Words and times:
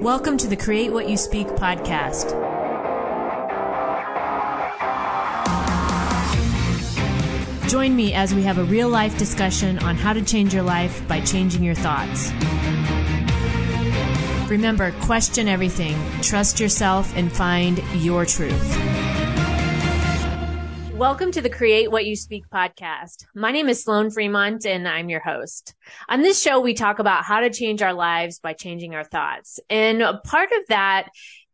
Welcome 0.00 0.38
to 0.38 0.48
the 0.48 0.56
Create 0.56 0.90
What 0.94 1.10
You 1.10 1.18
Speak 1.18 1.46
podcast. 1.46 2.30
Join 7.68 7.94
me 7.94 8.14
as 8.14 8.34
we 8.34 8.42
have 8.44 8.56
a 8.56 8.64
real 8.64 8.88
life 8.88 9.18
discussion 9.18 9.78
on 9.80 9.96
how 9.96 10.14
to 10.14 10.22
change 10.22 10.54
your 10.54 10.62
life 10.62 11.06
by 11.06 11.20
changing 11.20 11.62
your 11.62 11.74
thoughts. 11.74 12.32
Remember, 14.48 14.92
question 15.02 15.48
everything, 15.48 15.94
trust 16.22 16.60
yourself, 16.60 17.14
and 17.14 17.30
find 17.30 17.82
your 17.96 18.24
truth. 18.24 18.89
Welcome 21.00 21.32
to 21.32 21.40
the 21.40 21.48
Create 21.48 21.90
What 21.90 22.04
You 22.04 22.14
Speak 22.14 22.44
podcast. 22.52 23.24
My 23.34 23.52
name 23.52 23.70
is 23.70 23.82
Sloan 23.82 24.10
Fremont 24.10 24.66
and 24.66 24.86
I'm 24.86 25.08
your 25.08 25.20
host. 25.20 25.74
On 26.10 26.20
this 26.20 26.42
show, 26.42 26.60
we 26.60 26.74
talk 26.74 26.98
about 26.98 27.24
how 27.24 27.40
to 27.40 27.48
change 27.48 27.80
our 27.80 27.94
lives 27.94 28.38
by 28.38 28.52
changing 28.52 28.94
our 28.94 29.02
thoughts. 29.02 29.58
And 29.70 30.02
part 30.24 30.50
of 30.52 30.66
that 30.68 31.08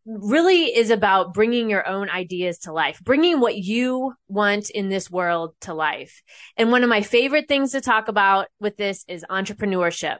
really 0.05 0.77
is 0.77 0.91
about 0.91 1.33
bringing 1.33 1.71
your 1.71 1.87
own 1.87 2.11
ideas 2.11 2.59
to 2.63 2.73
life, 2.73 2.99
bringing 3.05 3.39
what 3.39 3.57
you 3.57 4.15
want 4.27 4.69
in 4.71 4.89
this 4.89 5.09
world 5.09 5.55
to 5.61 5.75
life. 5.75 6.23
And 6.57 6.73
one 6.73 6.83
of 6.83 6.89
my 6.89 7.03
favorite 7.03 7.47
things 7.47 7.71
to 7.71 7.81
talk 7.81 8.09
about 8.09 8.49
with 8.59 8.77
this 8.77 9.05
is 9.07 9.25
entrepreneurship. 9.31 10.19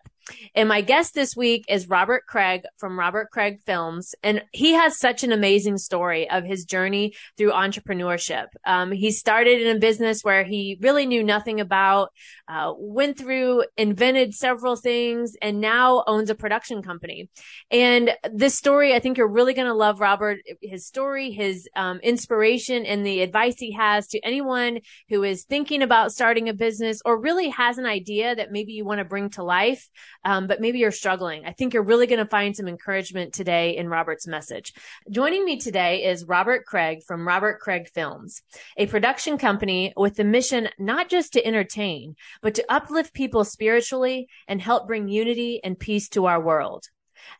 And 0.55 0.69
my 0.69 0.81
guest 0.81 1.15
this 1.15 1.37
week 1.37 1.65
is 1.69 1.89
Robert 1.89 2.27
Craig 2.27 2.63
from 2.79 2.99
Robert 2.99 3.31
Craig 3.31 3.61
Films. 3.65 4.15
And 4.23 4.43
he 4.53 4.73
has 4.73 4.99
such 4.99 5.23
an 5.23 5.33
amazing 5.33 5.79
story 5.79 6.29
of 6.29 6.45
his 6.45 6.65
journey 6.65 7.15
through 7.37 7.53
entrepreneurship. 7.53 8.47
Um, 8.65 8.93
he 8.93 9.11
started 9.11 9.61
in 9.61 9.77
a 9.77 9.81
business 9.81 10.23
where 10.23 10.45
he 10.45 10.79
really 10.81 11.07
knew 11.07 11.23
nothing 11.23 11.61
about, 11.61 12.11
uh, 12.49 12.73
went 12.77 13.19
through, 13.19 13.65
invented 13.77 14.35
several 14.35 14.77
things, 14.77 15.37
and 15.41 15.61
now 15.61 16.03
owns 16.07 16.31
a 16.31 16.35
production 16.35 16.83
company. 16.83 17.29
And 17.71 18.13
this 18.33 18.57
story, 18.57 18.95
I 18.95 18.99
think 18.99 19.19
you're 19.19 19.29
really 19.29 19.55
going 19.55 19.69
to 19.69 19.75
love 19.75 20.01
Robert, 20.01 20.39
his 20.61 20.87
story, 20.87 21.31
his 21.31 21.69
um, 21.77 21.99
inspiration, 22.01 22.85
and 22.87 23.05
the 23.05 23.21
advice 23.21 23.57
he 23.59 23.73
has 23.73 24.09
to 24.09 24.21
anyone 24.25 24.81
who 25.09 25.23
is 25.23 25.45
thinking 25.45 25.83
about 25.83 26.13
starting 26.13 26.49
a 26.49 26.55
business 26.55 27.01
or 27.05 27.21
really 27.21 27.49
has 27.51 27.79
an 27.79 27.87
idea 27.87 28.35
that 28.35 28.53
maybe 28.53 28.73
you 28.73 28.85
want 28.85 28.99
to 28.99 29.05
bring 29.05 29.31
to 29.31 29.43
life 29.43 29.89
um, 30.27 30.49
but 30.49 30.61
maybe 30.61 30.81
you're 30.81 30.91
struggling. 30.91 31.47
I 31.47 31.53
think 31.53 31.73
you're 31.73 31.85
really 31.85 32.09
going 32.09 32.19
to 32.19 32.29
find 32.29 32.55
some 32.55 32.67
encouragement 32.67 33.33
today 33.33 33.77
in 33.77 33.89
Robert's 33.89 34.27
message. 34.27 34.73
Joining 35.09 35.45
me 35.45 35.57
today 35.57 36.05
is 36.05 36.25
Robert 36.25 36.67
Craig 36.67 37.05
from 37.07 37.27
Robert 37.27 37.61
Craig 37.61 37.89
Films, 37.95 38.43
a 38.77 38.87
production 38.87 39.39
company 39.39 39.93
with 39.97 40.17
the 40.17 40.25
mission 40.25 40.69
not 40.81 41.09
just 41.09 41.33
to 41.35 41.47
entertain, 41.47 42.17
but 42.43 42.57
to 42.57 42.65
uplift 42.69 43.15
people 43.15 43.45
spiritually 43.45 44.29
and 44.49 44.61
help 44.61 44.89
bring 44.89 45.07
unity 45.07 45.61
and 45.63 45.79
peace 45.79 46.09
to 46.09 46.27
our 46.27 46.43
world. 46.43 46.89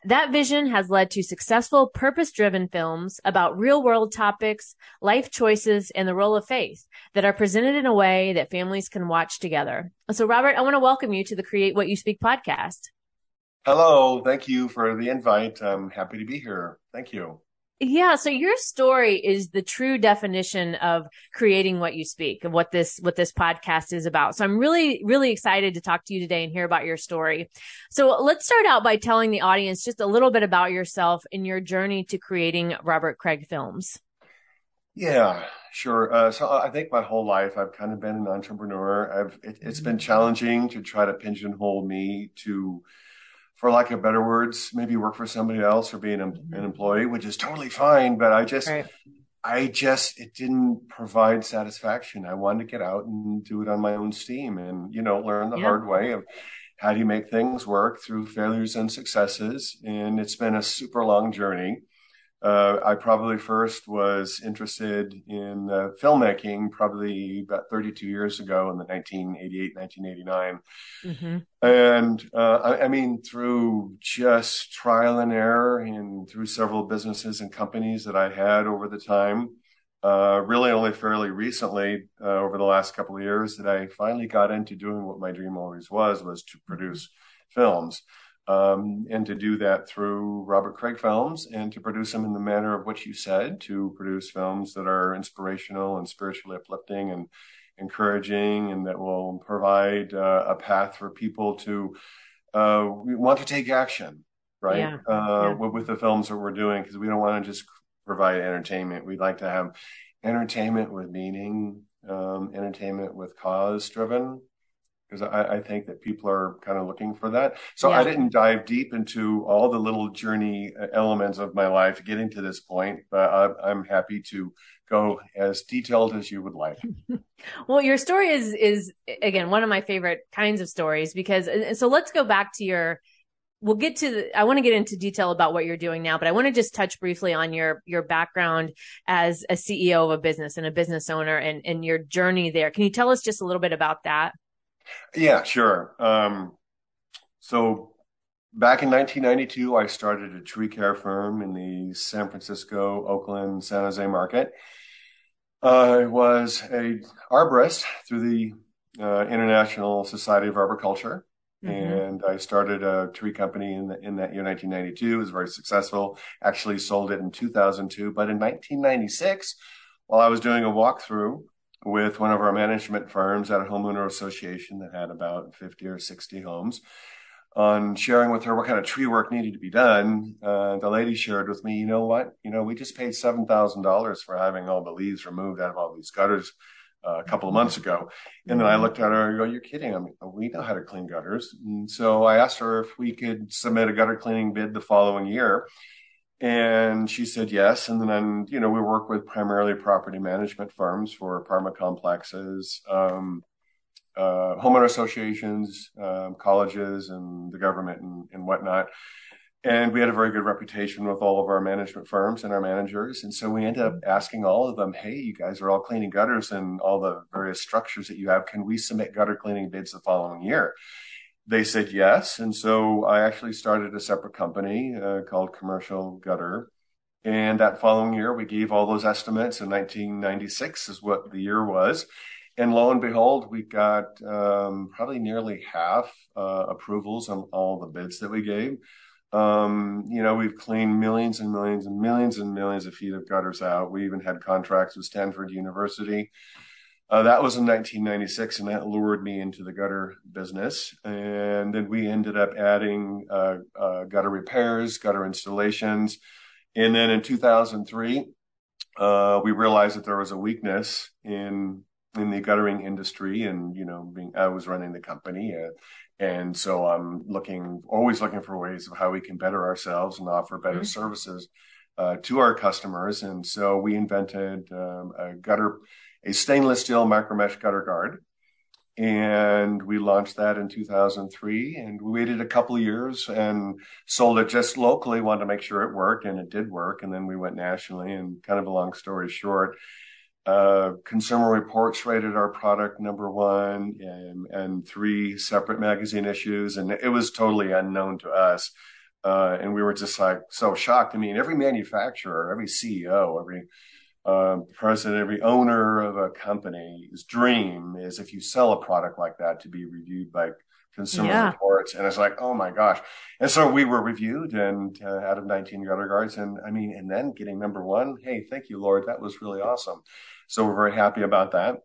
That 0.05 0.31
vision 0.31 0.67
has 0.67 0.89
led 0.89 1.11
to 1.11 1.23
successful 1.23 1.87
purpose 1.87 2.31
driven 2.31 2.67
films 2.67 3.19
about 3.25 3.57
real 3.57 3.83
world 3.83 4.11
topics, 4.11 4.75
life 5.01 5.29
choices, 5.31 5.91
and 5.91 6.07
the 6.07 6.15
role 6.15 6.35
of 6.35 6.45
faith 6.45 6.85
that 7.13 7.25
are 7.25 7.33
presented 7.33 7.75
in 7.75 7.85
a 7.85 7.93
way 7.93 8.33
that 8.33 8.51
families 8.51 8.89
can 8.89 9.07
watch 9.07 9.39
together. 9.39 9.91
So, 10.11 10.25
Robert, 10.25 10.55
I 10.55 10.61
want 10.61 10.75
to 10.75 10.79
welcome 10.79 11.13
you 11.13 11.23
to 11.25 11.35
the 11.35 11.43
Create 11.43 11.75
What 11.75 11.89
You 11.89 11.95
Speak 11.95 12.19
podcast. 12.19 12.89
Hello. 13.65 14.21
Thank 14.23 14.47
you 14.47 14.69
for 14.69 14.95
the 14.95 15.09
invite. 15.09 15.61
I'm 15.61 15.89
happy 15.89 16.17
to 16.19 16.25
be 16.25 16.39
here. 16.39 16.77
Thank 16.93 17.11
you. 17.11 17.41
Yeah. 17.79 18.15
So 18.15 18.31
your 18.31 18.57
story 18.57 19.17
is 19.17 19.49
the 19.49 19.61
true 19.61 19.99
definition 19.99 20.73
of 20.75 21.05
creating 21.35 21.79
what 21.79 21.93
you 21.93 22.05
speak 22.05 22.43
of 22.43 22.51
what 22.51 22.71
this, 22.71 22.97
what 23.03 23.15
this 23.15 23.31
podcast 23.31 23.93
is 23.93 24.07
about. 24.07 24.35
So 24.35 24.43
I'm 24.45 24.57
really, 24.57 25.03
really 25.05 25.31
excited 25.31 25.75
to 25.75 25.81
talk 25.81 26.03
to 26.05 26.13
you 26.15 26.19
today 26.19 26.43
and 26.43 26.51
hear 26.51 26.65
about 26.65 26.85
your 26.85 26.97
story. 26.97 27.51
So 27.91 28.19
let's 28.23 28.45
start 28.45 28.65
out 28.65 28.83
by 28.83 28.95
telling 28.95 29.29
the 29.29 29.41
audience 29.41 29.83
just 29.83 29.99
a 29.99 30.07
little 30.07 30.31
bit 30.31 30.41
about 30.41 30.71
yourself 30.71 31.23
and 31.31 31.45
your 31.45 31.59
journey 31.59 32.03
to 32.05 32.17
creating 32.17 32.75
Robert 32.83 33.19
Craig 33.19 33.45
films. 33.47 33.99
Yeah, 34.95 35.43
sure. 35.71 36.11
Uh, 36.11 36.31
so 36.31 36.49
I 36.49 36.71
think 36.71 36.91
my 36.91 37.03
whole 37.03 37.27
life 37.27 37.59
I've 37.59 37.73
kind 37.73 37.93
of 37.93 37.99
been 37.99 38.15
an 38.15 38.27
entrepreneur. 38.27 39.27
I've, 39.27 39.37
it, 39.43 39.59
it's 39.61 39.81
been 39.81 39.99
challenging 39.99 40.69
to 40.69 40.81
try 40.81 41.05
to 41.05 41.13
pigeonhole 41.13 41.85
me 41.85 42.31
to, 42.37 42.81
for 43.57 43.71
lack 43.71 43.91
of 43.91 44.01
better 44.01 44.25
words, 44.25 44.69
maybe 44.73 44.95
work 44.95 45.15
for 45.15 45.27
somebody 45.27 45.59
else 45.59 45.93
or 45.93 45.97
be 45.97 46.13
an, 46.13 46.19
mm-hmm. 46.21 46.53
an 46.53 46.63
employee, 46.63 47.05
which 47.05 47.25
is 47.25 47.35
totally 47.35 47.69
fine. 47.69 48.17
But 48.17 48.31
I 48.31 48.45
just, 48.45 48.67
right. 48.67 48.85
I 49.43 49.67
just, 49.67 50.19
it 50.19 50.33
didn't 50.35 50.87
provide 50.89 51.43
satisfaction. 51.43 52.25
I 52.25 52.35
wanted 52.35 52.65
to 52.65 52.71
get 52.71 52.81
out 52.81 53.05
and 53.05 53.43
do 53.43 53.61
it 53.61 53.67
on 53.67 53.81
my 53.81 53.95
own 53.95 54.11
steam 54.11 54.57
and, 54.57 54.93
you 54.93 55.01
know, 55.01 55.19
learn 55.19 55.49
the 55.49 55.57
yeah. 55.57 55.63
hard 55.63 55.87
way 55.87 56.11
of 56.11 56.23
how 56.77 56.93
do 56.93 56.99
you 56.99 57.05
make 57.05 57.29
things 57.29 57.65
work 57.65 57.99
through 57.99 58.27
failures 58.27 58.75
and 58.75 58.91
successes. 58.91 59.77
And 59.83 60.19
it's 60.19 60.35
been 60.35 60.55
a 60.55 60.61
super 60.61 61.03
long 61.03 61.31
journey. 61.31 61.81
Uh, 62.39 62.77
I 62.85 62.93
probably 62.93 63.39
first 63.39 63.87
was 63.87 64.41
interested 64.45 65.11
in 65.27 65.69
uh, 65.71 65.89
filmmaking 65.99 66.69
probably 66.69 67.43
about 67.47 67.63
32 67.71 68.05
years 68.05 68.39
ago 68.39 68.69
in 68.69 68.77
the 68.77 68.83
1988, 68.83 69.75
1989. 69.75 70.59
Mm-hmm. 71.03 71.67
And 71.67 72.29
uh, 72.35 72.57
I, 72.57 72.85
I, 72.85 72.87
mean, 72.89 73.23
through 73.23 73.97
just 73.99 74.71
trial 74.71 75.17
and 75.17 75.33
error 75.33 75.79
and 75.79 76.29
through 76.29 76.45
several 76.45 76.83
businesses 76.83 77.41
and 77.41 77.51
companies 77.51 78.03
that 78.03 78.15
I 78.15 78.29
had 78.29 78.67
over 78.67 78.87
the 78.87 78.99
time, 78.99 79.49
uh, 80.03 80.43
really 80.45 80.69
only 80.69 80.93
fairly 80.93 81.31
recently, 81.31 82.03
uh, 82.21 82.37
over 82.37 82.59
the 82.59 82.63
last 82.63 82.95
couple 82.95 83.17
of 83.17 83.23
years, 83.23 83.57
that 83.57 83.67
I 83.67 83.87
finally 83.87 84.27
got 84.27 84.51
into 84.51 84.75
doing 84.75 85.05
what 85.05 85.19
my 85.19 85.31
dream 85.31 85.57
always 85.57 85.89
was, 85.89 86.23
was 86.23 86.43
to 86.43 86.59
produce 86.67 87.09
films 87.49 88.03
um, 88.47 89.05
and 89.09 89.25
to 89.25 89.35
do 89.35 89.57
that 89.57 89.89
through 89.89 90.43
Robert 90.43 90.77
Craig 90.77 90.99
films 90.99 91.47
and 91.51 91.71
to 91.73 91.81
produce 91.81 92.11
them 92.11 92.23
in 92.23 92.33
the 92.33 92.39
manner 92.39 92.79
of 92.79 92.85
what 92.85 93.05
you 93.05 93.13
said, 93.13 93.59
to 93.61 93.93
produce 93.97 94.29
films 94.29 94.73
that 94.73 94.87
are 94.87 95.15
inspirational 95.15 95.97
and 95.97 96.07
spiritually 96.07 96.55
uplifting 96.55 97.11
and 97.11 97.27
encouraging 97.77 98.71
and 98.71 98.87
that 98.87 98.97
will 98.97 99.43
provide 99.45 100.13
uh, 100.13 100.45
a 100.47 100.55
path 100.55 100.95
for 100.95 101.09
people 101.09 101.55
to 101.55 101.95
uh, 102.53 102.87
want 102.89 103.39
to 103.39 103.45
take 103.45 103.69
action, 103.69 104.23
right? 104.61 104.77
Yeah. 104.77 104.97
Uh, 105.07 105.55
yeah. 105.59 105.67
With 105.67 105.87
the 105.87 105.97
films 105.97 106.29
that 106.29 106.37
we're 106.37 106.51
doing, 106.51 106.81
because 106.81 106.97
we 106.97 107.07
don't 107.07 107.19
want 107.19 107.43
to 107.43 107.51
just 107.51 107.65
provide 108.05 108.39
entertainment. 108.39 109.05
We'd 109.05 109.19
like 109.19 109.39
to 109.39 109.49
have 109.49 109.75
entertainment 110.23 110.91
with 110.91 111.09
meaning, 111.09 111.81
um, 112.07 112.51
entertainment 112.55 113.13
with 113.13 113.37
cause 113.37 113.89
driven 113.89 114.41
because 115.07 115.21
I, 115.21 115.55
I, 115.55 115.61
think 115.61 115.85
that 115.85 116.01
people 116.01 116.29
are 116.29 116.57
kind 116.61 116.77
of 116.77 116.85
looking 116.85 117.15
for 117.15 117.29
that. 117.31 117.57
So 117.75 117.89
yeah. 117.89 117.99
I 117.99 118.03
didn't 118.03 118.31
dive 118.31 118.65
deep 118.65 118.93
into 118.93 119.45
all 119.45 119.69
the 119.69 119.79
little 119.79 120.09
journey 120.09 120.73
uh, 120.79 120.87
elements 120.91 121.37
of 121.37 121.55
my 121.55 121.67
life 121.67 122.03
getting 122.03 122.29
to 122.31 122.41
this 122.41 122.59
point, 122.59 123.01
but 123.09 123.29
I, 123.29 123.69
I'm 123.69 123.85
happy 123.85 124.21
to 124.29 124.53
go 124.89 125.19
as 125.35 125.63
detailed 125.63 126.15
as 126.15 126.31
you 126.31 126.41
would 126.41 126.55
like. 126.55 126.79
well, 127.67 127.81
your 127.81 127.97
story 127.97 128.29
is 128.29 128.53
is 128.53 128.91
again 129.21 129.49
one 129.49 129.63
of 129.63 129.69
my 129.69 129.81
favorite 129.81 130.21
kinds 130.31 130.61
of 130.61 130.69
stories 130.69 131.13
because 131.13 131.49
so 131.77 131.87
let's 131.87 132.11
go 132.11 132.23
back 132.23 132.53
to 132.55 132.63
your 132.63 133.01
we'll 133.61 133.75
get 133.75 133.97
to 133.97 134.11
the, 134.11 134.37
I 134.37 134.43
want 134.43 134.57
to 134.57 134.61
get 134.61 134.73
into 134.73 134.97
detail 134.97 135.31
about 135.31 135.51
what 135.51 135.65
you're 135.65 135.77
doing 135.77 136.03
now, 136.03 136.17
but 136.17 136.27
I 136.27 136.31
want 136.31 136.47
to 136.47 136.53
just 136.53 136.75
touch 136.75 136.99
briefly 136.99 137.33
on 137.33 137.53
your 137.53 137.81
your 137.85 138.03
background 138.03 138.73
as 139.07 139.45
a 139.49 139.53
CEO 139.53 140.05
of 140.05 140.11
a 140.11 140.17
business 140.17 140.57
and 140.57 140.65
a 140.65 140.71
business 140.71 141.09
owner 141.09 141.37
and 141.37 141.61
and 141.65 141.83
your 141.83 141.99
journey 141.99 142.51
there. 142.51 142.71
Can 142.71 142.83
you 142.83 142.89
tell 142.89 143.09
us 143.09 143.21
just 143.21 143.41
a 143.41 143.45
little 143.45 143.61
bit 143.61 143.73
about 143.73 144.03
that? 144.03 144.33
Yeah, 145.15 145.43
sure. 145.43 145.95
Um, 145.99 146.53
so 147.39 147.93
back 148.53 148.83
in 148.83 148.89
1992, 148.89 149.75
I 149.75 149.87
started 149.87 150.35
a 150.35 150.41
tree 150.41 150.67
care 150.67 150.95
firm 150.95 151.41
in 151.41 151.53
the 151.53 151.93
San 151.93 152.29
Francisco, 152.29 153.05
Oakland, 153.07 153.63
San 153.63 153.83
Jose 153.83 154.05
market. 154.07 154.51
I 155.61 156.05
was 156.05 156.61
a 156.71 156.99
arborist 157.31 157.83
through 158.07 158.29
the 158.29 158.53
uh, 159.03 159.25
International 159.27 160.03
Society 160.03 160.47
of 160.47 160.57
Arboriculture. 160.57 161.25
Mm-hmm. 161.63 161.93
And 161.93 162.23
I 162.27 162.37
started 162.37 162.83
a 162.83 163.09
tree 163.13 163.31
company 163.31 163.73
in, 163.73 163.87
the, 163.87 163.99
in 163.99 164.17
that 164.17 164.33
year, 164.33 164.43
1992. 164.43 165.13
It 165.13 165.17
was 165.17 165.31
very 165.31 165.47
successful. 165.47 166.19
Actually 166.43 166.77
sold 166.77 167.11
it 167.11 167.19
in 167.19 167.31
2002. 167.31 168.11
But 168.11 168.29
in 168.29 168.37
1996, 168.39 169.55
while 170.05 170.21
I 170.21 170.27
was 170.27 170.39
doing 170.39 170.63
a 170.63 170.67
walkthrough 170.67 171.43
with 171.85 172.19
one 172.19 172.31
of 172.31 172.41
our 172.41 172.51
management 172.51 173.11
firms 173.11 173.51
at 173.51 173.61
a 173.61 173.65
homeowner 173.65 174.05
association 174.05 174.79
that 174.79 174.97
had 174.97 175.09
about 175.09 175.55
50 175.55 175.85
or 175.87 175.99
60 175.99 176.41
homes 176.41 176.81
on 177.55 177.95
sharing 177.95 178.31
with 178.31 178.43
her 178.43 178.55
what 178.55 178.67
kind 178.67 178.77
of 178.77 178.85
tree 178.85 179.07
work 179.07 179.31
needed 179.31 179.53
to 179.53 179.59
be 179.59 179.71
done. 179.71 180.35
Uh, 180.43 180.77
the 180.77 180.89
lady 180.89 181.15
shared 181.15 181.49
with 181.49 181.63
me, 181.63 181.77
you 181.77 181.87
know 181.87 182.05
what? 182.05 182.33
You 182.43 182.51
know, 182.51 182.61
we 182.61 182.75
just 182.75 182.95
paid 182.95 183.09
$7,000 183.09 184.17
for 184.19 184.37
having 184.37 184.69
all 184.69 184.83
the 184.83 184.91
leaves 184.91 185.25
removed 185.25 185.59
out 185.59 185.71
of 185.71 185.77
all 185.77 185.95
these 185.95 186.11
gutters 186.11 186.53
uh, 187.07 187.19
a 187.19 187.23
couple 187.23 187.49
of 187.49 187.53
months 187.53 187.77
ago. 187.77 188.09
And 188.47 188.59
then 188.59 188.67
I 188.67 188.75
looked 188.75 188.99
at 188.99 189.11
her 189.11 189.29
and 189.29 189.37
go, 189.39 189.43
you're 189.43 189.61
kidding. 189.61 189.95
I 189.95 189.99
mean, 189.99 190.13
we 190.21 190.49
know 190.49 190.61
how 190.61 190.73
to 190.73 190.81
clean 190.81 191.07
gutters. 191.07 191.55
And 191.65 191.89
so 191.89 192.25
I 192.25 192.37
asked 192.37 192.59
her 192.59 192.81
if 192.81 192.99
we 192.99 193.13
could 193.13 193.51
submit 193.51 193.89
a 193.89 193.93
gutter 193.93 194.17
cleaning 194.17 194.53
bid 194.53 194.73
the 194.73 194.81
following 194.81 195.25
year. 195.25 195.67
And 196.39 197.09
she 197.09 197.25
said 197.25 197.51
yes. 197.51 197.89
And 197.89 198.07
then, 198.07 198.45
you 198.47 198.59
know, 198.59 198.69
we 198.69 198.79
work 198.79 199.09
with 199.09 199.25
primarily 199.25 199.73
property 199.73 200.19
management 200.19 200.71
firms 200.71 201.11
for 201.13 201.37
apartment 201.37 201.77
complexes, 201.77 202.81
um, 202.89 203.41
uh, 204.15 204.55
homeowner 204.55 204.85
associations, 204.85 205.91
um, 205.99 206.35
colleges, 206.39 207.09
and 207.09 207.51
the 207.51 207.57
government 207.57 208.01
and, 208.01 208.25
and 208.33 208.45
whatnot. 208.45 208.87
and 209.63 209.91
we 209.91 209.99
had 209.99 210.09
a 210.09 210.13
very 210.13 210.31
good 210.31 210.45
reputation 210.45 211.05
with 211.05 211.21
all 211.21 211.41
of 211.41 211.49
our 211.49 211.59
management 211.59 212.07
firms 212.07 212.43
and 212.43 212.53
our 212.53 212.61
managers. 212.61 213.23
And 213.23 213.33
so 213.33 213.49
we 213.49 213.65
ended 213.65 213.83
up 213.83 213.95
asking 214.05 214.45
all 214.45 214.67
of 214.69 214.75
them, 214.75 214.93
Hey, 214.93 215.15
you 215.15 215.33
guys 215.33 215.59
are 215.61 215.69
all 215.69 215.79
cleaning 215.79 216.09
gutters 216.11 216.51
and 216.51 216.79
all 216.81 216.99
the 217.01 217.23
various 217.33 217.61
structures 217.61 218.07
that 218.07 218.17
you 218.17 218.29
have. 218.29 218.45
Can 218.45 218.65
we 218.65 218.77
submit 218.77 219.15
gutter 219.15 219.35
cleaning 219.35 219.69
bids 219.69 219.91
the 219.91 219.99
following 219.99 220.43
year? 220.43 220.73
They 221.47 221.63
said 221.63 221.91
yes. 221.91 222.39
And 222.39 222.53
so 222.53 223.05
I 223.05 223.21
actually 223.21 223.53
started 223.53 223.95
a 223.95 223.99
separate 224.01 224.33
company 224.33 224.95
uh, 225.01 225.21
called 225.21 225.55
Commercial 225.57 226.17
Gutter. 226.17 226.69
And 227.23 227.59
that 227.59 227.79
following 227.79 228.13
year, 228.13 228.33
we 228.33 228.45
gave 228.45 228.71
all 228.71 228.85
those 228.85 229.05
estimates 229.05 229.61
in 229.61 229.69
1996 229.69 230.89
is 230.89 231.01
what 231.01 231.31
the 231.31 231.39
year 231.39 231.65
was. 231.65 232.05
And 232.57 232.73
lo 232.73 232.91
and 232.91 232.99
behold, 232.99 233.49
we 233.49 233.61
got 233.61 234.21
um, 234.23 234.89
probably 234.93 235.19
nearly 235.19 235.63
half 235.71 236.11
uh, 236.35 236.65
approvals 236.69 237.29
on 237.29 237.47
all 237.53 237.79
the 237.79 237.87
bids 237.87 238.19
that 238.19 238.31
we 238.31 238.41
gave. 238.41 238.77
Um, 239.31 240.05
you 240.09 240.23
know, 240.23 240.35
we've 240.35 240.55
cleaned 240.55 240.99
millions 240.99 241.39
and 241.39 241.51
millions 241.51 241.85
and 241.85 241.99
millions 241.99 242.39
and 242.39 242.53
millions 242.53 242.85
of 242.85 242.95
feet 242.95 243.13
of 243.13 243.27
gutters 243.29 243.61
out. 243.61 243.91
We 243.91 244.05
even 244.05 244.19
had 244.19 244.43
contracts 244.43 244.97
with 244.97 245.05
Stanford 245.05 245.51
University. 245.51 246.31
Uh, 247.09 247.23
that 247.23 247.41
was 247.41 247.55
in 247.55 247.65
1996, 247.65 248.59
and 248.59 248.67
that 248.67 248.85
lured 248.85 249.23
me 249.23 249.39
into 249.39 249.63
the 249.63 249.71
gutter 249.71 250.15
business. 250.29 250.93
And 251.05 251.73
then 251.73 251.87
we 251.87 252.07
ended 252.07 252.35
up 252.35 252.51
adding 252.57 253.25
uh, 253.29 253.57
uh, 253.79 254.03
gutter 254.03 254.29
repairs, 254.29 254.97
gutter 254.97 255.25
installations. 255.25 256.17
And 256.75 256.93
then 256.93 257.09
in 257.09 257.21
2003, 257.21 258.25
uh, 258.97 259.41
we 259.43 259.51
realized 259.51 259.95
that 259.95 260.05
there 260.05 260.17
was 260.17 260.31
a 260.31 260.37
weakness 260.37 261.09
in 261.23 261.83
in 262.17 262.31
the 262.31 262.41
guttering 262.41 262.81
industry, 262.81 263.43
and 263.43 263.75
you 263.75 263.85
know, 263.85 264.11
being 264.13 264.31
I 264.35 264.47
was 264.47 264.67
running 264.67 264.91
the 264.91 264.99
company, 264.99 265.53
uh, 265.55 265.69
and 266.19 266.57
so 266.57 266.87
I'm 266.87 267.23
looking, 267.27 267.83
always 267.87 268.21
looking 268.21 268.41
for 268.41 268.57
ways 268.57 268.87
of 268.87 268.97
how 268.97 269.11
we 269.11 269.21
can 269.21 269.37
better 269.37 269.63
ourselves 269.65 270.19
and 270.19 270.27
offer 270.27 270.57
better 270.57 270.77
mm-hmm. 270.77 270.85
services 270.85 271.47
uh, 271.97 272.15
to 272.23 272.39
our 272.39 272.55
customers. 272.55 273.23
And 273.23 273.45
so 273.45 273.77
we 273.77 273.95
invented 273.95 274.67
um, 274.71 275.11
a 275.17 275.33
gutter, 275.35 275.77
a 276.27 276.33
stainless 276.33 276.81
steel 276.81 277.05
micro 277.05 277.35
mesh 277.35 277.55
gutter 277.55 277.81
guard. 277.81 278.23
And 278.97 279.81
we 279.83 279.99
launched 279.99 280.37
that 280.37 280.57
in 280.57 280.69
2003 280.69 281.75
and 281.75 282.01
we 282.01 282.19
waited 282.19 282.41
a 282.41 282.45
couple 282.45 282.75
of 282.75 282.81
years 282.81 283.29
and 283.29 283.79
sold 284.07 284.39
it 284.39 284.49
just 284.49 284.75
locally, 284.75 285.21
wanted 285.21 285.41
to 285.41 285.45
make 285.45 285.61
sure 285.61 285.83
it 285.83 285.93
worked 285.93 286.25
and 286.25 286.39
it 286.39 286.49
did 286.49 286.69
work. 286.69 287.03
And 287.03 287.13
then 287.13 287.27
we 287.27 287.35
went 287.35 287.55
nationally 287.55 288.11
and 288.11 288.41
kind 288.41 288.59
of 288.59 288.65
a 288.65 288.71
long 288.71 288.93
story 288.93 289.29
short, 289.29 289.77
uh, 290.47 290.93
Consumer 291.05 291.51
Reports 291.51 292.05
rated 292.05 292.35
our 292.35 292.49
product 292.49 292.99
number 292.99 293.29
one 293.29 293.97
and, 293.99 294.47
and 294.47 294.87
three 294.87 295.37
separate 295.37 295.79
magazine 295.79 296.25
issues. 296.25 296.77
And 296.77 296.91
it 296.91 297.09
was 297.09 297.31
totally 297.31 297.73
unknown 297.73 298.17
to 298.19 298.29
us. 298.29 298.71
Uh, 299.23 299.57
and 299.59 299.73
we 299.73 299.83
were 299.83 299.93
just 299.93 300.17
like 300.19 300.39
so 300.49 300.73
shocked. 300.73 301.13
I 301.13 301.17
mean, 301.17 301.37
every 301.37 301.55
manufacturer, 301.55 302.49
every 302.49 302.67
CEO, 302.67 303.39
every 303.39 303.63
uh, 304.27 304.57
president, 304.73 305.21
every 305.21 305.41
owner 305.41 306.01
of 306.01 306.17
a 306.17 306.29
company's 306.29 307.23
dream 307.23 307.95
is 307.97 308.19
if 308.19 308.33
you 308.33 308.41
sell 308.41 308.73
a 308.73 308.85
product 308.85 309.17
like 309.17 309.37
that 309.37 309.61
to 309.61 309.69
be 309.69 309.85
reviewed 309.85 310.31
by 310.31 310.49
Consumer 310.93 311.29
yeah. 311.29 311.51
Reports. 311.51 311.93
And 311.93 312.05
it's 312.05 312.17
like, 312.17 312.41
oh 312.41 312.53
my 312.53 312.71
gosh. 312.71 312.99
And 313.39 313.49
so 313.49 313.71
we 313.71 313.85
were 313.85 314.01
reviewed 314.01 314.53
and 314.53 314.99
uh, 315.01 315.19
out 315.19 315.37
of 315.37 315.45
19 315.45 315.85
gutter 315.85 316.07
guards. 316.07 316.37
And 316.37 316.57
I 316.65 316.71
mean, 316.71 316.93
and 316.97 317.09
then 317.09 317.33
getting 317.33 317.59
number 317.59 317.85
one, 317.85 318.17
hey, 318.23 318.45
thank 318.49 318.67
you, 318.67 318.81
Lord. 318.81 319.05
That 319.07 319.21
was 319.21 319.41
really 319.41 319.61
awesome. 319.61 320.01
So 320.47 320.65
we're 320.65 320.75
very 320.75 320.95
happy 320.95 321.21
about 321.21 321.51
that. 321.51 321.77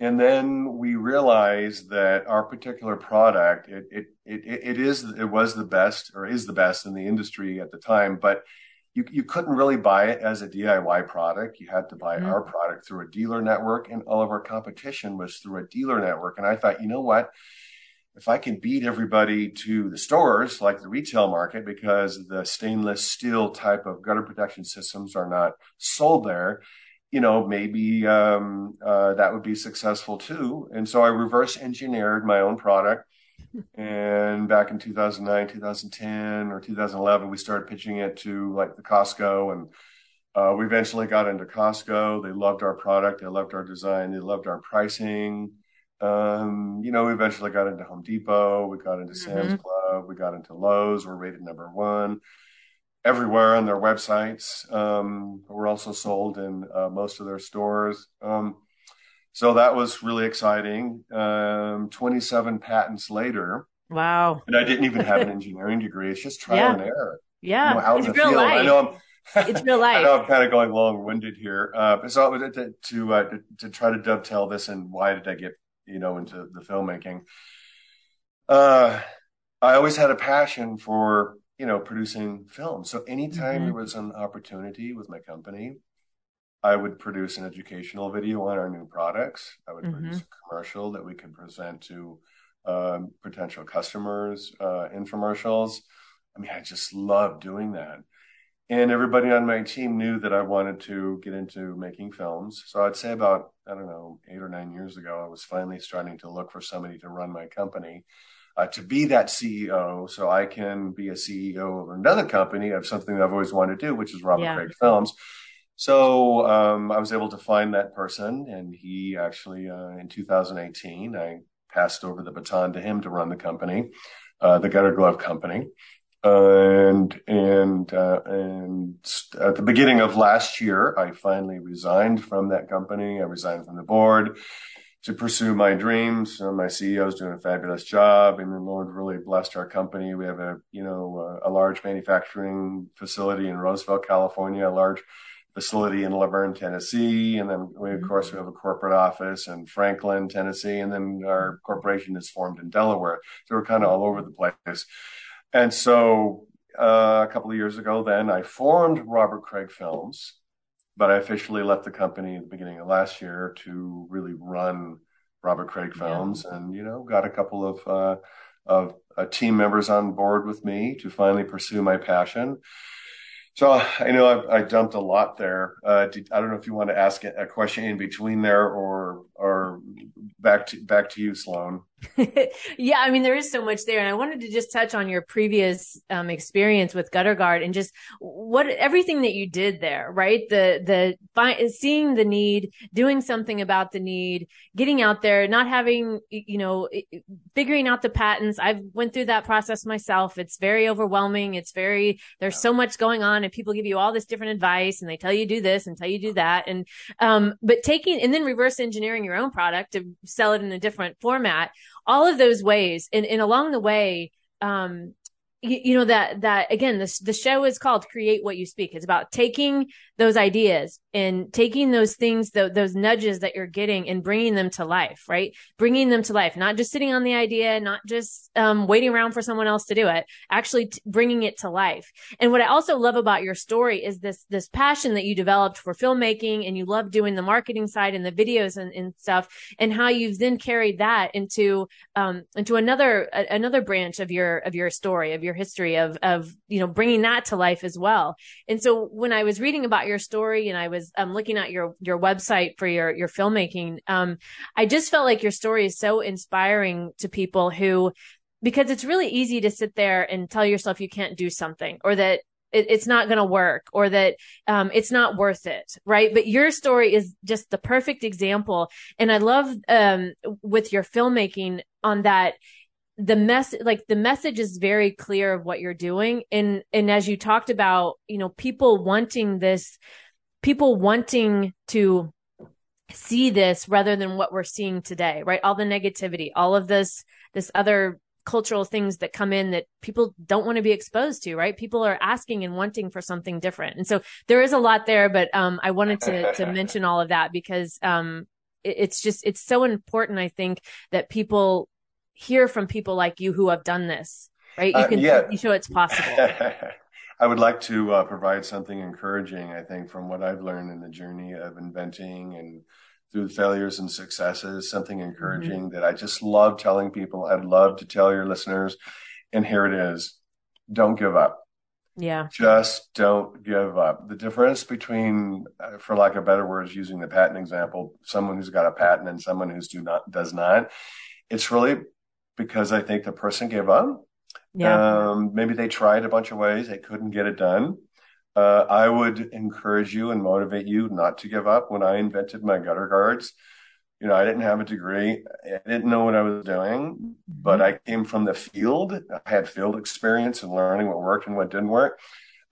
And 0.00 0.20
then 0.20 0.76
we 0.76 0.96
realized 0.96 1.90
that 1.90 2.26
our 2.26 2.44
particular 2.44 2.96
product, 2.96 3.68
it, 3.68 3.84
it, 3.90 4.06
it, 4.26 4.42
it 4.44 4.80
is, 4.80 5.04
it 5.04 5.24
was 5.24 5.54
the 5.54 5.64
best 5.64 6.12
or 6.14 6.26
is 6.26 6.44
the 6.44 6.52
best 6.52 6.84
in 6.84 6.94
the 6.94 7.06
industry 7.06 7.60
at 7.60 7.70
the 7.70 7.78
time, 7.78 8.18
but 8.20 8.42
you, 8.98 9.04
you 9.12 9.22
couldn't 9.22 9.54
really 9.54 9.76
buy 9.76 10.06
it 10.06 10.20
as 10.22 10.42
a 10.42 10.48
DIY 10.48 11.06
product. 11.06 11.60
You 11.60 11.68
had 11.68 11.88
to 11.90 11.96
buy 11.96 12.16
mm-hmm. 12.16 12.26
our 12.26 12.42
product 12.42 12.84
through 12.84 13.06
a 13.06 13.10
dealer 13.10 13.40
network 13.40 13.88
and 13.92 14.02
all 14.02 14.22
of 14.22 14.30
our 14.30 14.40
competition 14.40 15.16
was 15.16 15.36
through 15.36 15.62
a 15.62 15.68
dealer 15.68 16.00
network. 16.00 16.36
And 16.38 16.46
I 16.46 16.56
thought, 16.56 16.82
you 16.82 16.88
know 16.88 17.00
what? 17.00 17.30
If 18.16 18.26
I 18.26 18.38
can 18.38 18.58
beat 18.58 18.84
everybody 18.84 19.50
to 19.50 19.88
the 19.88 19.98
stores, 19.98 20.60
like 20.60 20.80
the 20.80 20.88
retail 20.88 21.28
market, 21.28 21.64
because 21.64 22.26
the 22.26 22.44
stainless 22.44 23.06
steel 23.06 23.50
type 23.50 23.86
of 23.86 24.02
gutter 24.02 24.22
protection 24.22 24.64
systems 24.64 25.14
are 25.14 25.28
not 25.28 25.52
sold 25.76 26.24
there, 26.24 26.62
you 27.12 27.20
know, 27.20 27.46
maybe 27.46 28.04
um, 28.04 28.76
uh, 28.84 29.14
that 29.14 29.32
would 29.32 29.44
be 29.44 29.54
successful 29.54 30.18
too. 30.18 30.68
And 30.72 30.88
so 30.88 31.04
I 31.04 31.08
reverse 31.08 31.56
engineered 31.56 32.26
my 32.26 32.40
own 32.40 32.56
product. 32.56 33.04
And 33.74 34.48
back 34.48 34.70
in 34.70 34.78
2009, 34.78 35.48
2010, 35.48 36.52
or 36.52 36.60
2011, 36.60 37.30
we 37.30 37.36
started 37.36 37.68
pitching 37.68 37.98
it 37.98 38.16
to 38.18 38.54
like 38.54 38.76
the 38.76 38.82
Costco. 38.82 39.52
And 39.52 39.68
uh, 40.34 40.54
we 40.56 40.64
eventually 40.66 41.06
got 41.06 41.28
into 41.28 41.44
Costco. 41.44 42.22
They 42.22 42.32
loved 42.32 42.62
our 42.62 42.74
product. 42.74 43.20
They 43.20 43.26
loved 43.26 43.54
our 43.54 43.64
design. 43.64 44.12
They 44.12 44.18
loved 44.18 44.46
our 44.46 44.58
pricing. 44.58 45.52
Um, 46.00 46.80
you 46.84 46.92
know, 46.92 47.06
we 47.06 47.12
eventually 47.12 47.50
got 47.50 47.66
into 47.66 47.84
Home 47.84 48.02
Depot. 48.02 48.66
We 48.66 48.78
got 48.78 49.00
into 49.00 49.14
mm-hmm. 49.14 49.48
Sam's 49.48 49.60
Club. 49.60 50.06
We 50.06 50.14
got 50.14 50.34
into 50.34 50.54
Lowe's. 50.54 51.06
We're 51.06 51.16
rated 51.16 51.42
number 51.42 51.68
one 51.72 52.20
everywhere 53.04 53.56
on 53.56 53.64
their 53.64 53.80
websites. 53.80 54.70
Um, 54.72 55.42
we're 55.48 55.66
also 55.66 55.92
sold 55.92 56.36
in 56.38 56.64
uh, 56.74 56.88
most 56.88 57.20
of 57.20 57.26
their 57.26 57.38
stores. 57.38 58.08
Um, 58.20 58.56
so 59.38 59.54
that 59.54 59.76
was 59.76 60.02
really 60.02 60.26
exciting. 60.26 61.04
Um, 61.12 61.90
27 61.90 62.58
patents 62.58 63.08
later. 63.08 63.68
Wow. 63.88 64.42
And 64.48 64.56
I 64.56 64.64
didn't 64.64 64.86
even 64.86 65.04
have 65.04 65.20
an 65.20 65.30
engineering 65.30 65.78
degree. 65.78 66.10
It's 66.10 66.20
just 66.20 66.40
trial 66.40 66.56
yeah. 66.56 66.72
and 66.72 66.82
error. 66.82 67.20
Yeah. 67.40 67.68
You 67.68 67.74
know, 67.76 67.80
out 67.80 67.98
it's 67.98 68.06
in 68.08 68.12
the 68.14 68.18
real 68.18 68.30
field. 68.30 68.42
Life. 68.42 68.58
I 68.60 68.62
know 68.64 68.78
I'm, 69.36 69.48
it's 69.48 69.62
real 69.62 69.78
life. 69.78 69.96
I 69.98 70.02
know 70.02 70.20
I'm 70.20 70.26
kind 70.26 70.42
of 70.42 70.50
going 70.50 70.72
long 70.72 71.04
winded 71.04 71.36
here. 71.36 71.72
Uh, 71.72 72.08
so 72.08 72.36
to, 72.36 72.74
to, 72.82 73.14
uh, 73.14 73.22
to, 73.30 73.38
to, 73.58 73.70
try 73.70 73.92
to 73.92 74.02
dovetail 74.02 74.48
this 74.48 74.66
and 74.66 74.90
why 74.90 75.14
did 75.14 75.28
I 75.28 75.36
get, 75.36 75.52
you 75.86 76.00
know, 76.00 76.18
into 76.18 76.48
the 76.52 76.60
filmmaking? 76.60 77.20
Uh, 78.48 79.00
I 79.62 79.74
always 79.74 79.96
had 79.96 80.10
a 80.10 80.16
passion 80.16 80.78
for 80.78 81.36
you 81.58 81.66
know, 81.66 81.78
producing 81.78 82.44
films. 82.48 82.90
So 82.90 83.02
anytime 83.04 83.56
mm-hmm. 83.56 83.64
there 83.66 83.74
was 83.74 83.94
an 83.94 84.12
opportunity 84.12 84.92
with 84.94 85.08
my 85.08 85.18
company, 85.18 85.76
I 86.62 86.74
would 86.74 86.98
produce 86.98 87.38
an 87.38 87.46
educational 87.46 88.10
video 88.10 88.46
on 88.48 88.58
our 88.58 88.68
new 88.68 88.86
products. 88.86 89.56
I 89.68 89.72
would 89.72 89.84
mm-hmm. 89.84 89.94
produce 89.94 90.22
a 90.22 90.48
commercial 90.48 90.92
that 90.92 91.04
we 91.04 91.14
could 91.14 91.32
present 91.32 91.82
to 91.82 92.18
um, 92.64 93.12
potential 93.22 93.64
customers, 93.64 94.52
uh, 94.60 94.88
infomercials. 94.94 95.78
I 96.36 96.40
mean, 96.40 96.50
I 96.50 96.60
just 96.60 96.92
love 96.92 97.40
doing 97.40 97.72
that. 97.72 97.98
And 98.70 98.90
everybody 98.90 99.30
on 99.30 99.46
my 99.46 99.62
team 99.62 99.96
knew 99.96 100.20
that 100.20 100.34
I 100.34 100.42
wanted 100.42 100.80
to 100.80 101.20
get 101.22 101.32
into 101.32 101.74
making 101.76 102.12
films. 102.12 102.64
So 102.66 102.84
I'd 102.84 102.96
say 102.96 103.12
about, 103.12 103.52
I 103.66 103.70
don't 103.70 103.86
know, 103.86 104.20
eight 104.28 104.42
or 104.42 104.48
nine 104.48 104.72
years 104.72 104.98
ago, 104.98 105.22
I 105.24 105.28
was 105.28 105.42
finally 105.42 105.78
starting 105.78 106.18
to 106.18 106.30
look 106.30 106.52
for 106.52 106.60
somebody 106.60 106.98
to 106.98 107.08
run 107.08 107.32
my 107.32 107.46
company 107.46 108.04
uh, 108.58 108.66
to 108.66 108.82
be 108.82 109.06
that 109.06 109.28
CEO 109.28 110.10
so 110.10 110.28
I 110.28 110.44
can 110.44 110.90
be 110.90 111.08
a 111.08 111.12
CEO 111.12 111.82
of 111.84 111.98
another 111.98 112.26
company 112.26 112.70
of 112.70 112.86
something 112.86 113.14
that 113.14 113.22
I've 113.22 113.32
always 113.32 113.52
wanted 113.52 113.78
to 113.78 113.86
do, 113.86 113.94
which 113.94 114.14
is 114.14 114.22
Robert 114.22 114.42
yeah. 114.42 114.56
Craig 114.56 114.72
Films. 114.78 115.14
So 115.78 116.44
um, 116.44 116.90
I 116.90 116.98
was 116.98 117.12
able 117.12 117.28
to 117.28 117.38
find 117.38 117.72
that 117.74 117.94
person, 117.94 118.46
and 118.48 118.74
he 118.74 119.16
actually, 119.16 119.70
uh, 119.70 119.90
in 119.90 120.08
2018, 120.08 121.14
I 121.14 121.38
passed 121.72 122.02
over 122.02 122.24
the 122.24 122.32
baton 122.32 122.72
to 122.72 122.80
him 122.80 123.00
to 123.02 123.10
run 123.10 123.28
the 123.28 123.36
company, 123.36 123.90
uh, 124.40 124.58
the 124.58 124.68
Gutter 124.68 124.96
Glove 124.96 125.18
Company. 125.18 125.68
and 126.24 127.20
and 127.28 127.94
uh, 127.94 128.20
and 128.26 128.96
at 129.40 129.54
the 129.54 129.62
beginning 129.62 130.00
of 130.00 130.16
last 130.16 130.60
year, 130.60 130.98
I 130.98 131.12
finally 131.12 131.60
resigned 131.60 132.24
from 132.24 132.48
that 132.48 132.68
company. 132.68 133.20
I 133.20 133.26
resigned 133.26 133.64
from 133.64 133.76
the 133.76 133.84
board 133.84 134.36
to 135.04 135.12
pursue 135.12 135.54
my 135.54 135.74
dreams. 135.74 136.40
Uh, 136.40 136.50
my 136.50 136.66
CEO 136.66 137.06
is 137.06 137.14
doing 137.14 137.34
a 137.34 137.38
fabulous 137.38 137.84
job, 137.84 138.40
and 138.40 138.52
the 138.52 138.58
Lord 138.58 138.88
really 138.88 139.18
blessed 139.18 139.56
our 139.56 139.68
company. 139.68 140.12
We 140.16 140.26
have 140.26 140.40
a 140.40 140.56
you 140.72 140.82
know 140.82 141.38
a, 141.44 141.48
a 141.48 141.50
large 141.52 141.84
manufacturing 141.84 142.88
facility 142.96 143.48
in 143.48 143.56
Roseville, 143.56 144.00
California, 144.00 144.68
a 144.68 144.74
large 144.82 145.04
facility 145.60 146.04
in 146.04 146.12
La 146.12 146.26
Vergne, 146.26 146.54
Tennessee, 146.54 147.38
and 147.38 147.48
then 147.50 147.72
we 147.78 147.92
of 147.92 148.02
course 148.02 148.30
we 148.30 148.38
have 148.38 148.46
a 148.46 148.52
corporate 148.52 148.92
office 148.92 149.48
in 149.48 149.66
Franklin, 149.66 150.28
Tennessee, 150.28 150.78
and 150.80 150.92
then 150.92 151.22
our 151.26 151.60
corporation 151.64 152.16
is 152.16 152.30
formed 152.30 152.58
in 152.60 152.70
Delaware. 152.70 153.20
So 153.46 153.54
we're 153.54 153.64
kind 153.64 153.84
of 153.84 153.90
all 153.90 154.04
over 154.04 154.22
the 154.22 154.30
place. 154.30 154.86
And 155.52 155.72
so 155.72 156.46
uh, 156.78 157.26
a 157.28 157.32
couple 157.32 157.50
of 157.50 157.56
years 157.56 157.78
ago, 157.78 158.04
then 158.04 158.30
I 158.30 158.42
formed 158.42 159.02
Robert 159.06 159.42
Craig 159.42 159.70
Films 159.70 160.34
but 160.98 161.12
I 161.12 161.16
officially 161.16 161.62
left 161.62 161.84
the 161.84 161.92
company 161.92 162.34
at 162.34 162.42
the 162.42 162.48
beginning 162.48 162.80
of 162.80 162.88
last 162.88 163.22
year 163.22 163.54
to 163.64 164.06
really 164.10 164.32
run 164.36 164.98
Robert 165.44 165.68
Craig 165.68 165.94
Films, 165.94 166.44
yeah. 166.44 166.56
and 166.56 166.74
you 166.74 166.82
know, 166.82 167.06
got 167.08 167.24
a 167.24 167.30
couple 167.30 167.64
of 167.64 167.86
uh, 167.86 168.16
of 168.66 168.96
uh, 169.16 169.24
team 169.26 169.56
members 169.56 169.88
on 169.88 170.12
board 170.12 170.44
with 170.44 170.64
me 170.64 170.96
to 171.00 171.08
finally 171.08 171.44
pursue 171.44 171.82
my 171.82 171.96
passion. 171.96 172.58
So 173.58 173.72
I 173.72 174.12
know 174.12 174.28
I've, 174.28 174.48
I 174.48 174.62
dumped 174.62 174.94
a 174.94 175.00
lot 175.00 175.36
there. 175.36 175.74
Uh, 175.82 176.06
did, 176.06 176.28
I 176.30 176.38
don't 176.38 176.50
know 176.50 176.56
if 176.56 176.68
you 176.68 176.74
want 176.74 176.90
to 176.90 176.96
ask 176.96 177.24
a 177.24 177.44
question 177.44 177.82
in 177.82 177.96
between 177.96 178.40
there, 178.40 178.68
or 178.68 179.24
or 179.34 179.80
back 180.38 180.64
to 180.68 180.80
back 180.80 181.10
to 181.10 181.20
you, 181.20 181.34
Sloan. 181.34 181.82
yeah, 182.78 182.98
I 182.98 183.10
mean, 183.10 183.22
there 183.22 183.34
is 183.34 183.50
so 183.50 183.64
much 183.64 183.84
there. 183.84 183.98
And 183.98 184.08
I 184.08 184.14
wanted 184.14 184.40
to 184.40 184.50
just 184.50 184.72
touch 184.72 184.94
on 184.94 185.08
your 185.08 185.22
previous 185.22 186.00
um, 186.10 186.30
experience 186.30 186.94
with 186.94 187.10
Gutter 187.10 187.34
Guard 187.34 187.62
and 187.62 187.74
just 187.74 187.92
what 188.20 188.68
everything 188.68 189.22
that 189.22 189.32
you 189.32 189.48
did 189.48 189.80
there, 189.80 190.10
right? 190.12 190.42
The, 190.48 190.80
the 190.84 191.16
fi- 191.34 191.66
seeing 191.68 192.14
the 192.14 192.24
need, 192.24 192.72
doing 192.94 193.20
something 193.20 193.60
about 193.60 193.92
the 193.92 194.00
need, 194.00 194.48
getting 194.76 195.02
out 195.02 195.22
there, 195.22 195.48
not 195.48 195.66
having, 195.66 196.20
you 196.30 196.58
know, 196.58 196.88
figuring 197.54 197.88
out 197.88 198.02
the 198.02 198.10
patents. 198.10 198.58
I've 198.58 198.80
went 198.92 199.12
through 199.12 199.26
that 199.26 199.44
process 199.44 199.84
myself. 199.84 200.38
It's 200.38 200.58
very 200.58 200.88
overwhelming. 200.88 201.54
It's 201.54 201.72
very, 201.72 202.20
there's 202.38 202.60
so 202.60 202.72
much 202.72 202.98
going 202.98 203.22
on 203.22 203.42
and 203.42 203.52
people 203.52 203.72
give 203.72 203.86
you 203.86 203.98
all 203.98 204.12
this 204.12 204.26
different 204.26 204.52
advice 204.52 205.02
and 205.02 205.10
they 205.10 205.16
tell 205.16 205.32
you 205.32 205.46
do 205.46 205.60
this 205.60 205.86
and 205.86 205.96
tell 205.96 206.08
you 206.08 206.20
do 206.20 206.32
that. 206.34 206.64
And, 206.68 206.86
um, 207.18 207.54
but 207.62 207.82
taking 207.82 208.20
and 208.20 208.32
then 208.32 208.44
reverse 208.44 208.78
engineering 208.78 209.24
your 209.24 209.36
own 209.36 209.50
product 209.50 209.92
to 209.92 210.04
sell 210.24 210.52
it 210.52 210.62
in 210.62 210.70
a 210.70 210.78
different 210.78 211.16
format 211.20 211.70
all 212.08 212.26
of 212.26 212.38
those 212.38 212.62
ways. 212.62 213.08
And, 213.12 213.24
and 213.24 213.40
along 213.40 213.70
the 213.70 213.80
way 213.80 214.32
um 214.60 215.14
you, 215.62 215.80
you 215.84 215.94
know 215.94 216.04
that 216.04 216.40
that 216.40 216.72
again 216.72 216.98
this 216.98 217.20
the 217.20 217.32
show 217.32 217.64
is 217.64 217.78
called 217.78 218.08
create 218.08 218.42
what 218.42 218.56
you 218.56 218.66
speak. 218.66 218.90
It's 218.94 219.04
about 219.04 219.30
taking 219.30 219.86
those 220.16 220.36
ideas 220.36 220.98
and 221.14 221.52
taking 221.52 221.90
those 221.90 222.16
things 222.16 222.50
those 222.50 222.94
nudges 222.94 223.38
that 223.40 223.54
you're 223.54 223.66
getting 223.66 224.08
and 224.08 224.22
bringing 224.22 224.54
them 224.54 224.68
to 224.68 224.84
life 224.84 225.24
right? 225.28 225.56
Bringing 225.78 226.10
them 226.10 226.22
to 226.24 226.32
life 226.32 226.56
not 226.56 226.76
just 226.76 226.90
sitting 226.90 227.12
on 227.12 227.24
the 227.24 227.34
idea 227.34 227.80
not 227.80 228.00
just 228.06 228.50
um, 228.56 228.86
waiting 228.86 229.10
around 229.10 229.32
for 229.32 229.42
someone 229.42 229.66
else 229.66 229.86
to 229.86 229.94
do 229.94 230.08
it 230.08 230.26
actually 230.50 230.86
t- 230.86 231.00
bringing 231.06 231.42
it 231.42 231.58
to 231.58 231.70
life. 231.70 232.10
And 232.40 232.52
what 232.52 232.60
i 232.60 232.66
also 232.66 232.98
love 232.98 233.16
about 233.16 233.42
your 233.42 233.54
story 233.54 234.04
is 234.04 234.18
this 234.18 234.44
this 234.50 234.68
passion 234.68 235.14
that 235.14 235.24
you 235.24 235.34
developed 235.34 235.78
for 235.78 235.94
filmmaking 235.94 236.66
and 236.66 236.76
you 236.76 236.84
love 236.84 237.10
doing 237.10 237.34
the 237.34 237.42
marketing 237.42 237.86
side 237.86 238.14
and 238.14 238.24
the 238.24 238.32
videos 238.32 238.76
and, 238.76 238.92
and 238.92 239.14
stuff 239.16 239.48
and 239.78 239.92
how 239.92 240.08
you've 240.08 240.38
then 240.38 240.58
carried 240.58 240.98
that 240.98 241.34
into 241.34 241.88
um, 242.16 242.42
into 242.56 242.76
another 242.76 243.28
a, 243.32 243.46
another 243.50 243.80
branch 243.80 244.20
of 244.20 244.30
your 244.30 244.58
of 244.58 244.74
your 244.74 244.90
story 244.90 245.32
of 245.32 245.42
your 245.42 245.54
history 245.54 245.96
of 245.96 246.18
of 246.22 246.54
you 246.68 246.80
know 246.80 246.86
bringing 246.86 247.22
that 247.22 247.46
to 247.46 247.56
life 247.56 247.82
as 247.82 247.98
well. 247.98 248.36
And 248.68 248.82
so 248.82 249.06
when 249.06 249.32
i 249.32 249.44
was 249.44 249.60
reading 249.60 249.84
about 249.84 250.06
your 250.06 250.18
story 250.18 250.68
and 250.68 250.76
I 250.76 250.88
was 250.88 250.97
um, 251.16 251.32
looking 251.32 251.56
at 251.56 251.70
your 251.70 251.94
your 252.00 252.18
website 252.18 252.78
for 252.78 252.86
your 252.86 253.14
your 253.14 253.28
filmmaking, 253.28 253.98
um, 254.06 254.38
I 254.76 254.86
just 254.86 255.10
felt 255.10 255.24
like 255.24 255.42
your 255.42 255.52
story 255.52 255.86
is 255.86 255.98
so 255.98 256.20
inspiring 256.20 257.12
to 257.18 257.28
people 257.28 257.70
who, 257.70 258.12
because 258.62 258.90
it's 258.90 259.04
really 259.04 259.28
easy 259.28 259.60
to 259.62 259.70
sit 259.70 259.94
there 259.94 260.22
and 260.22 260.50
tell 260.50 260.66
yourself 260.66 261.00
you 261.00 261.08
can't 261.08 261.36
do 261.36 261.50
something 261.50 261.98
or 262.04 262.16
that 262.16 262.40
it, 262.72 262.86
it's 262.90 263.06
not 263.06 263.28
going 263.28 263.38
to 263.38 263.44
work 263.44 263.86
or 263.92 264.08
that 264.08 264.36
um, 264.66 264.90
it's 264.92 265.10
not 265.10 265.36
worth 265.36 265.66
it, 265.66 265.96
right? 266.04 266.32
But 266.32 266.46
your 266.46 266.70
story 266.70 267.14
is 267.14 267.34
just 267.44 267.70
the 267.70 267.78
perfect 267.78 268.24
example, 268.24 268.90
and 269.18 269.32
I 269.32 269.38
love 269.38 269.74
um, 269.88 270.32
with 270.62 270.92
your 270.92 271.02
filmmaking 271.02 271.80
on 272.02 272.22
that 272.22 272.54
the 273.18 273.36
mess 273.36 273.74
like 273.80 274.06
the 274.06 274.16
message 274.16 274.60
is 274.60 274.78
very 274.78 275.10
clear 275.10 275.52
of 275.52 275.64
what 275.64 275.80
you're 275.80 275.92
doing 275.92 276.44
and 276.52 276.84
and 276.92 277.10
as 277.10 277.28
you 277.28 277.36
talked 277.36 277.68
about 277.68 278.14
you 278.28 278.38
know 278.38 278.48
people 278.50 279.02
wanting 279.02 279.58
this 279.58 279.98
people 280.62 280.96
wanting 280.96 281.72
to 281.88 282.32
see 283.12 283.50
this 283.50 283.88
rather 283.88 284.16
than 284.16 284.36
what 284.36 284.52
we're 284.52 284.62
seeing 284.62 285.00
today 285.00 285.42
right 285.46 285.60
all 285.64 285.74
the 285.74 285.84
negativity 285.84 286.50
all 286.54 286.76
of 286.76 286.88
this 286.88 287.24
this 287.54 287.70
other 287.74 288.20
cultural 288.44 288.84
things 288.84 289.18
that 289.18 289.32
come 289.32 289.52
in 289.52 289.70
that 289.72 289.84
people 290.02 290.34
don't 290.44 290.66
want 290.66 290.76
to 290.76 290.82
be 290.82 290.92
exposed 290.92 291.42
to 291.42 291.56
right 291.56 291.76
people 291.76 292.04
are 292.04 292.18
asking 292.20 292.64
and 292.64 292.76
wanting 292.76 293.10
for 293.10 293.22
something 293.22 293.60
different 293.60 293.96
and 293.96 294.06
so 294.06 294.20
there 294.46 294.62
is 294.62 294.72
a 294.72 294.78
lot 294.78 295.06
there 295.06 295.28
but 295.28 295.48
um 295.54 295.80
i 295.82 295.90
wanted 295.90 296.20
to 296.20 296.52
to 296.54 296.66
mention 296.72 297.04
all 297.04 297.20
of 297.20 297.28
that 297.28 297.50
because 297.50 297.98
um 298.02 298.46
it, 298.84 298.96
it's 298.98 299.22
just 299.22 299.46
it's 299.46 299.60
so 299.60 299.84
important 299.84 300.38
i 300.38 300.48
think 300.48 300.80
that 301.10 301.30
people 301.30 301.88
hear 302.38 302.68
from 302.68 302.86
people 302.86 303.16
like 303.16 303.40
you 303.40 303.52
who 303.52 303.68
have 303.68 303.82
done 303.82 304.06
this, 304.06 304.48
right? 304.76 304.94
You 304.94 305.00
uh, 305.00 305.08
can 305.08 305.18
uh, 305.18 305.22
yeah. 305.50 305.56
show 305.58 305.72
it's 305.72 305.88
possible. 305.88 306.36
I 307.40 307.46
would 307.46 307.60
like 307.60 307.80
to 307.82 308.12
uh, 308.12 308.24
provide 308.24 308.64
something 308.64 308.98
encouraging, 308.98 309.70
I 309.72 309.82
think, 309.82 310.10
from 310.10 310.28
what 310.28 310.42
I've 310.42 310.62
learned 310.62 310.90
in 310.90 311.00
the 311.00 311.08
journey 311.08 311.52
of 311.52 311.78
inventing 311.78 312.56
and 312.56 312.82
through 313.30 313.48
failures 313.48 313.98
and 313.98 314.10
successes, 314.10 314.90
something 314.90 315.20
encouraging 315.20 315.82
mm-hmm. 315.82 315.94
that 315.94 316.04
I 316.04 316.12
just 316.12 316.42
love 316.42 316.78
telling 316.78 317.10
people. 317.10 317.44
I'd 317.44 317.64
love 317.64 317.98
to 317.98 318.06
tell 318.06 318.32
your 318.32 318.46
listeners. 318.46 318.96
And 319.52 319.66
here 319.66 319.86
it 319.86 319.94
is 319.94 320.38
don't 320.92 321.18
give 321.18 321.36
up. 321.36 321.62
Yeah. 322.16 322.48
Just 322.50 323.10
don't 323.14 323.62
give 323.62 323.96
up. 323.96 324.28
The 324.28 324.34
difference 324.34 324.82
between, 324.82 325.64
uh, 325.78 325.98
for 325.98 326.16
lack 326.16 326.34
of 326.34 326.44
better 326.44 326.66
words, 326.66 326.94
using 326.94 327.20
the 327.20 327.28
patent 327.28 327.58
example, 327.58 328.14
someone 328.24 328.56
who's 328.56 328.70
got 328.70 328.86
a 328.86 328.92
patent 328.92 329.28
and 329.28 329.40
someone 329.40 329.70
who's 329.70 329.88
do 329.88 330.02
not 330.02 330.28
does 330.30 330.52
not, 330.52 330.90
it's 331.48 331.70
really 331.70 331.98
because 332.56 332.90
I 332.90 333.02
think 333.02 333.22
the 333.22 333.32
person 333.32 333.68
gave 333.68 333.88
up. 333.88 334.24
Yeah. 334.74 335.30
Um, 335.30 335.52
maybe 335.54 335.74
they 335.74 335.88
tried 335.88 336.24
a 336.24 336.28
bunch 336.28 336.50
of 336.50 336.58
ways, 336.58 336.88
they 336.88 336.98
couldn't 336.98 337.30
get 337.30 337.46
it 337.46 337.56
done. 337.56 337.98
Uh, 338.54 338.86
I 338.88 339.08
would 339.08 339.50
encourage 339.52 340.14
you 340.14 340.30
and 340.30 340.42
motivate 340.42 340.86
you 340.86 341.08
not 341.08 341.38
to 341.38 341.48
give 341.48 341.66
up. 341.66 341.90
When 341.90 342.02
I 342.02 342.16
invented 342.16 342.64
my 342.64 342.78
gutter 342.78 343.06
guards, 343.06 343.52
you 344.20 344.26
know, 344.26 344.34
I 344.34 344.44
didn't 344.44 344.62
have 344.62 344.80
a 344.80 344.84
degree. 344.84 345.44
I 345.64 345.88
didn't 345.88 346.10
know 346.10 346.24
what 346.24 346.34
I 346.34 346.42
was 346.42 346.64
doing, 346.64 347.36
but 347.46 347.78
mm-hmm. 347.78 347.82
I 347.82 347.98
came 348.10 348.24
from 348.24 348.44
the 348.44 348.54
field. 348.54 349.12
I 349.12 349.48
had 349.48 349.68
field 349.68 349.96
experience 349.96 350.62
and 350.62 350.72
learning 350.72 351.06
what 351.06 351.20
worked 351.20 351.46
and 351.46 351.56
what 351.56 351.70
didn't 351.70 351.88
work. 351.88 352.18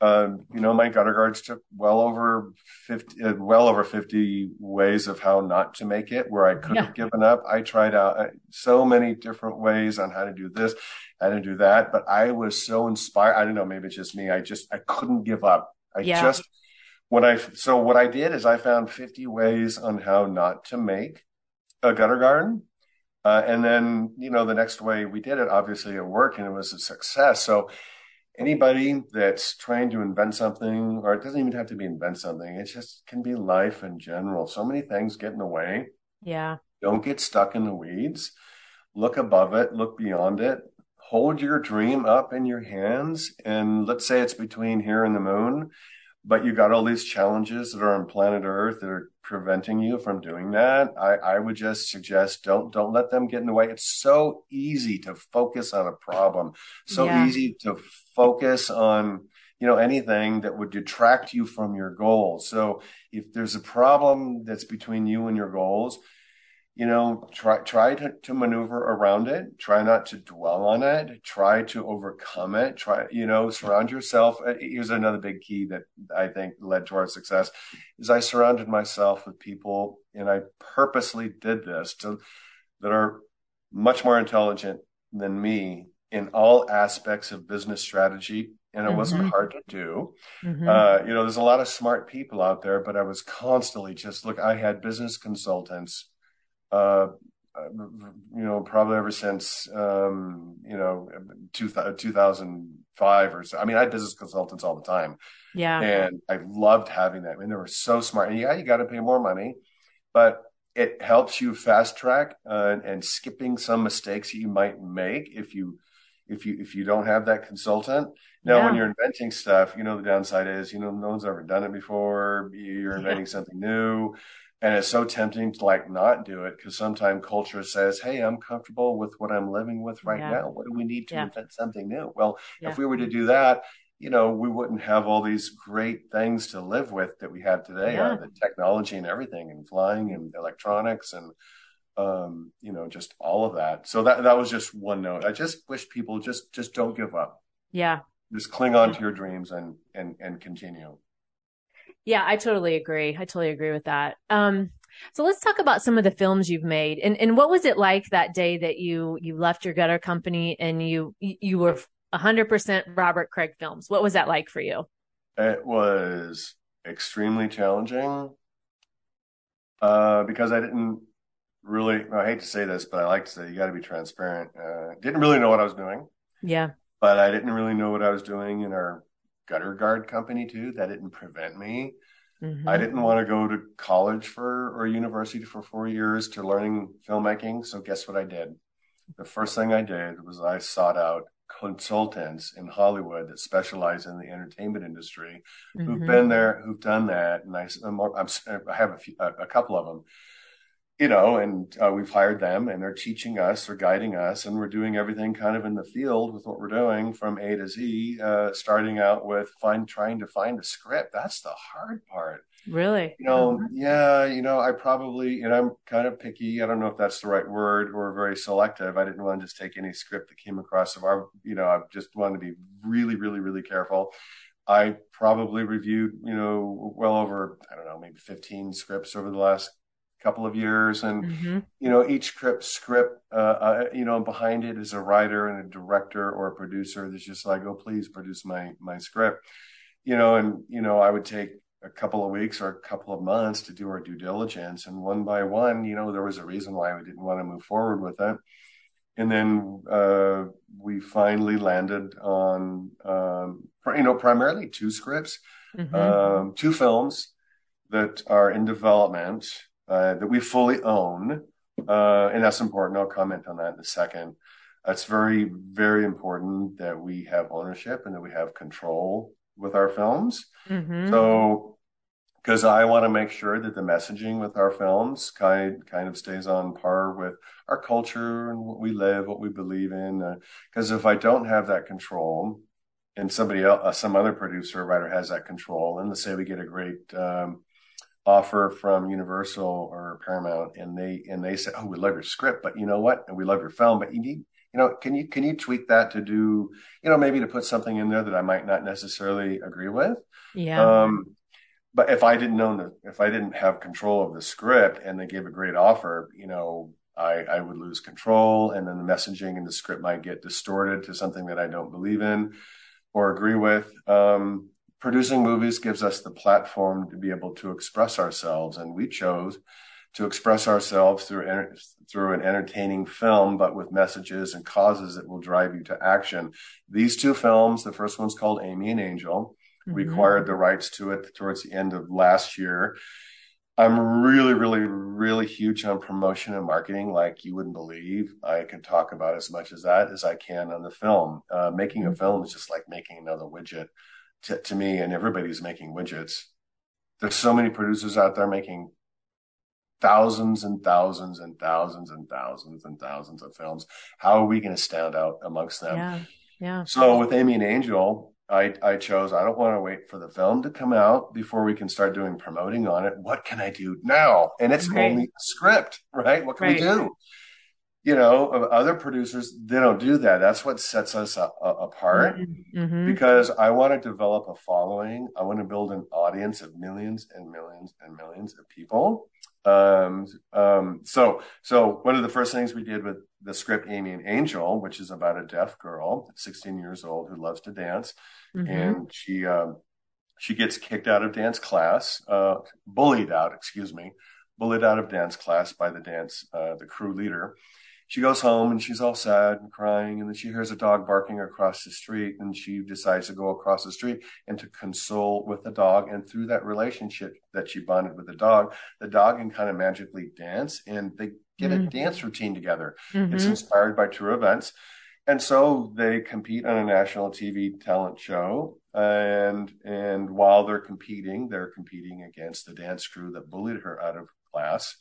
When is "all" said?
46.73-46.85, 86.29-86.71, 104.65-104.77, 135.07-135.23, 143.19-143.47, 399.01-399.15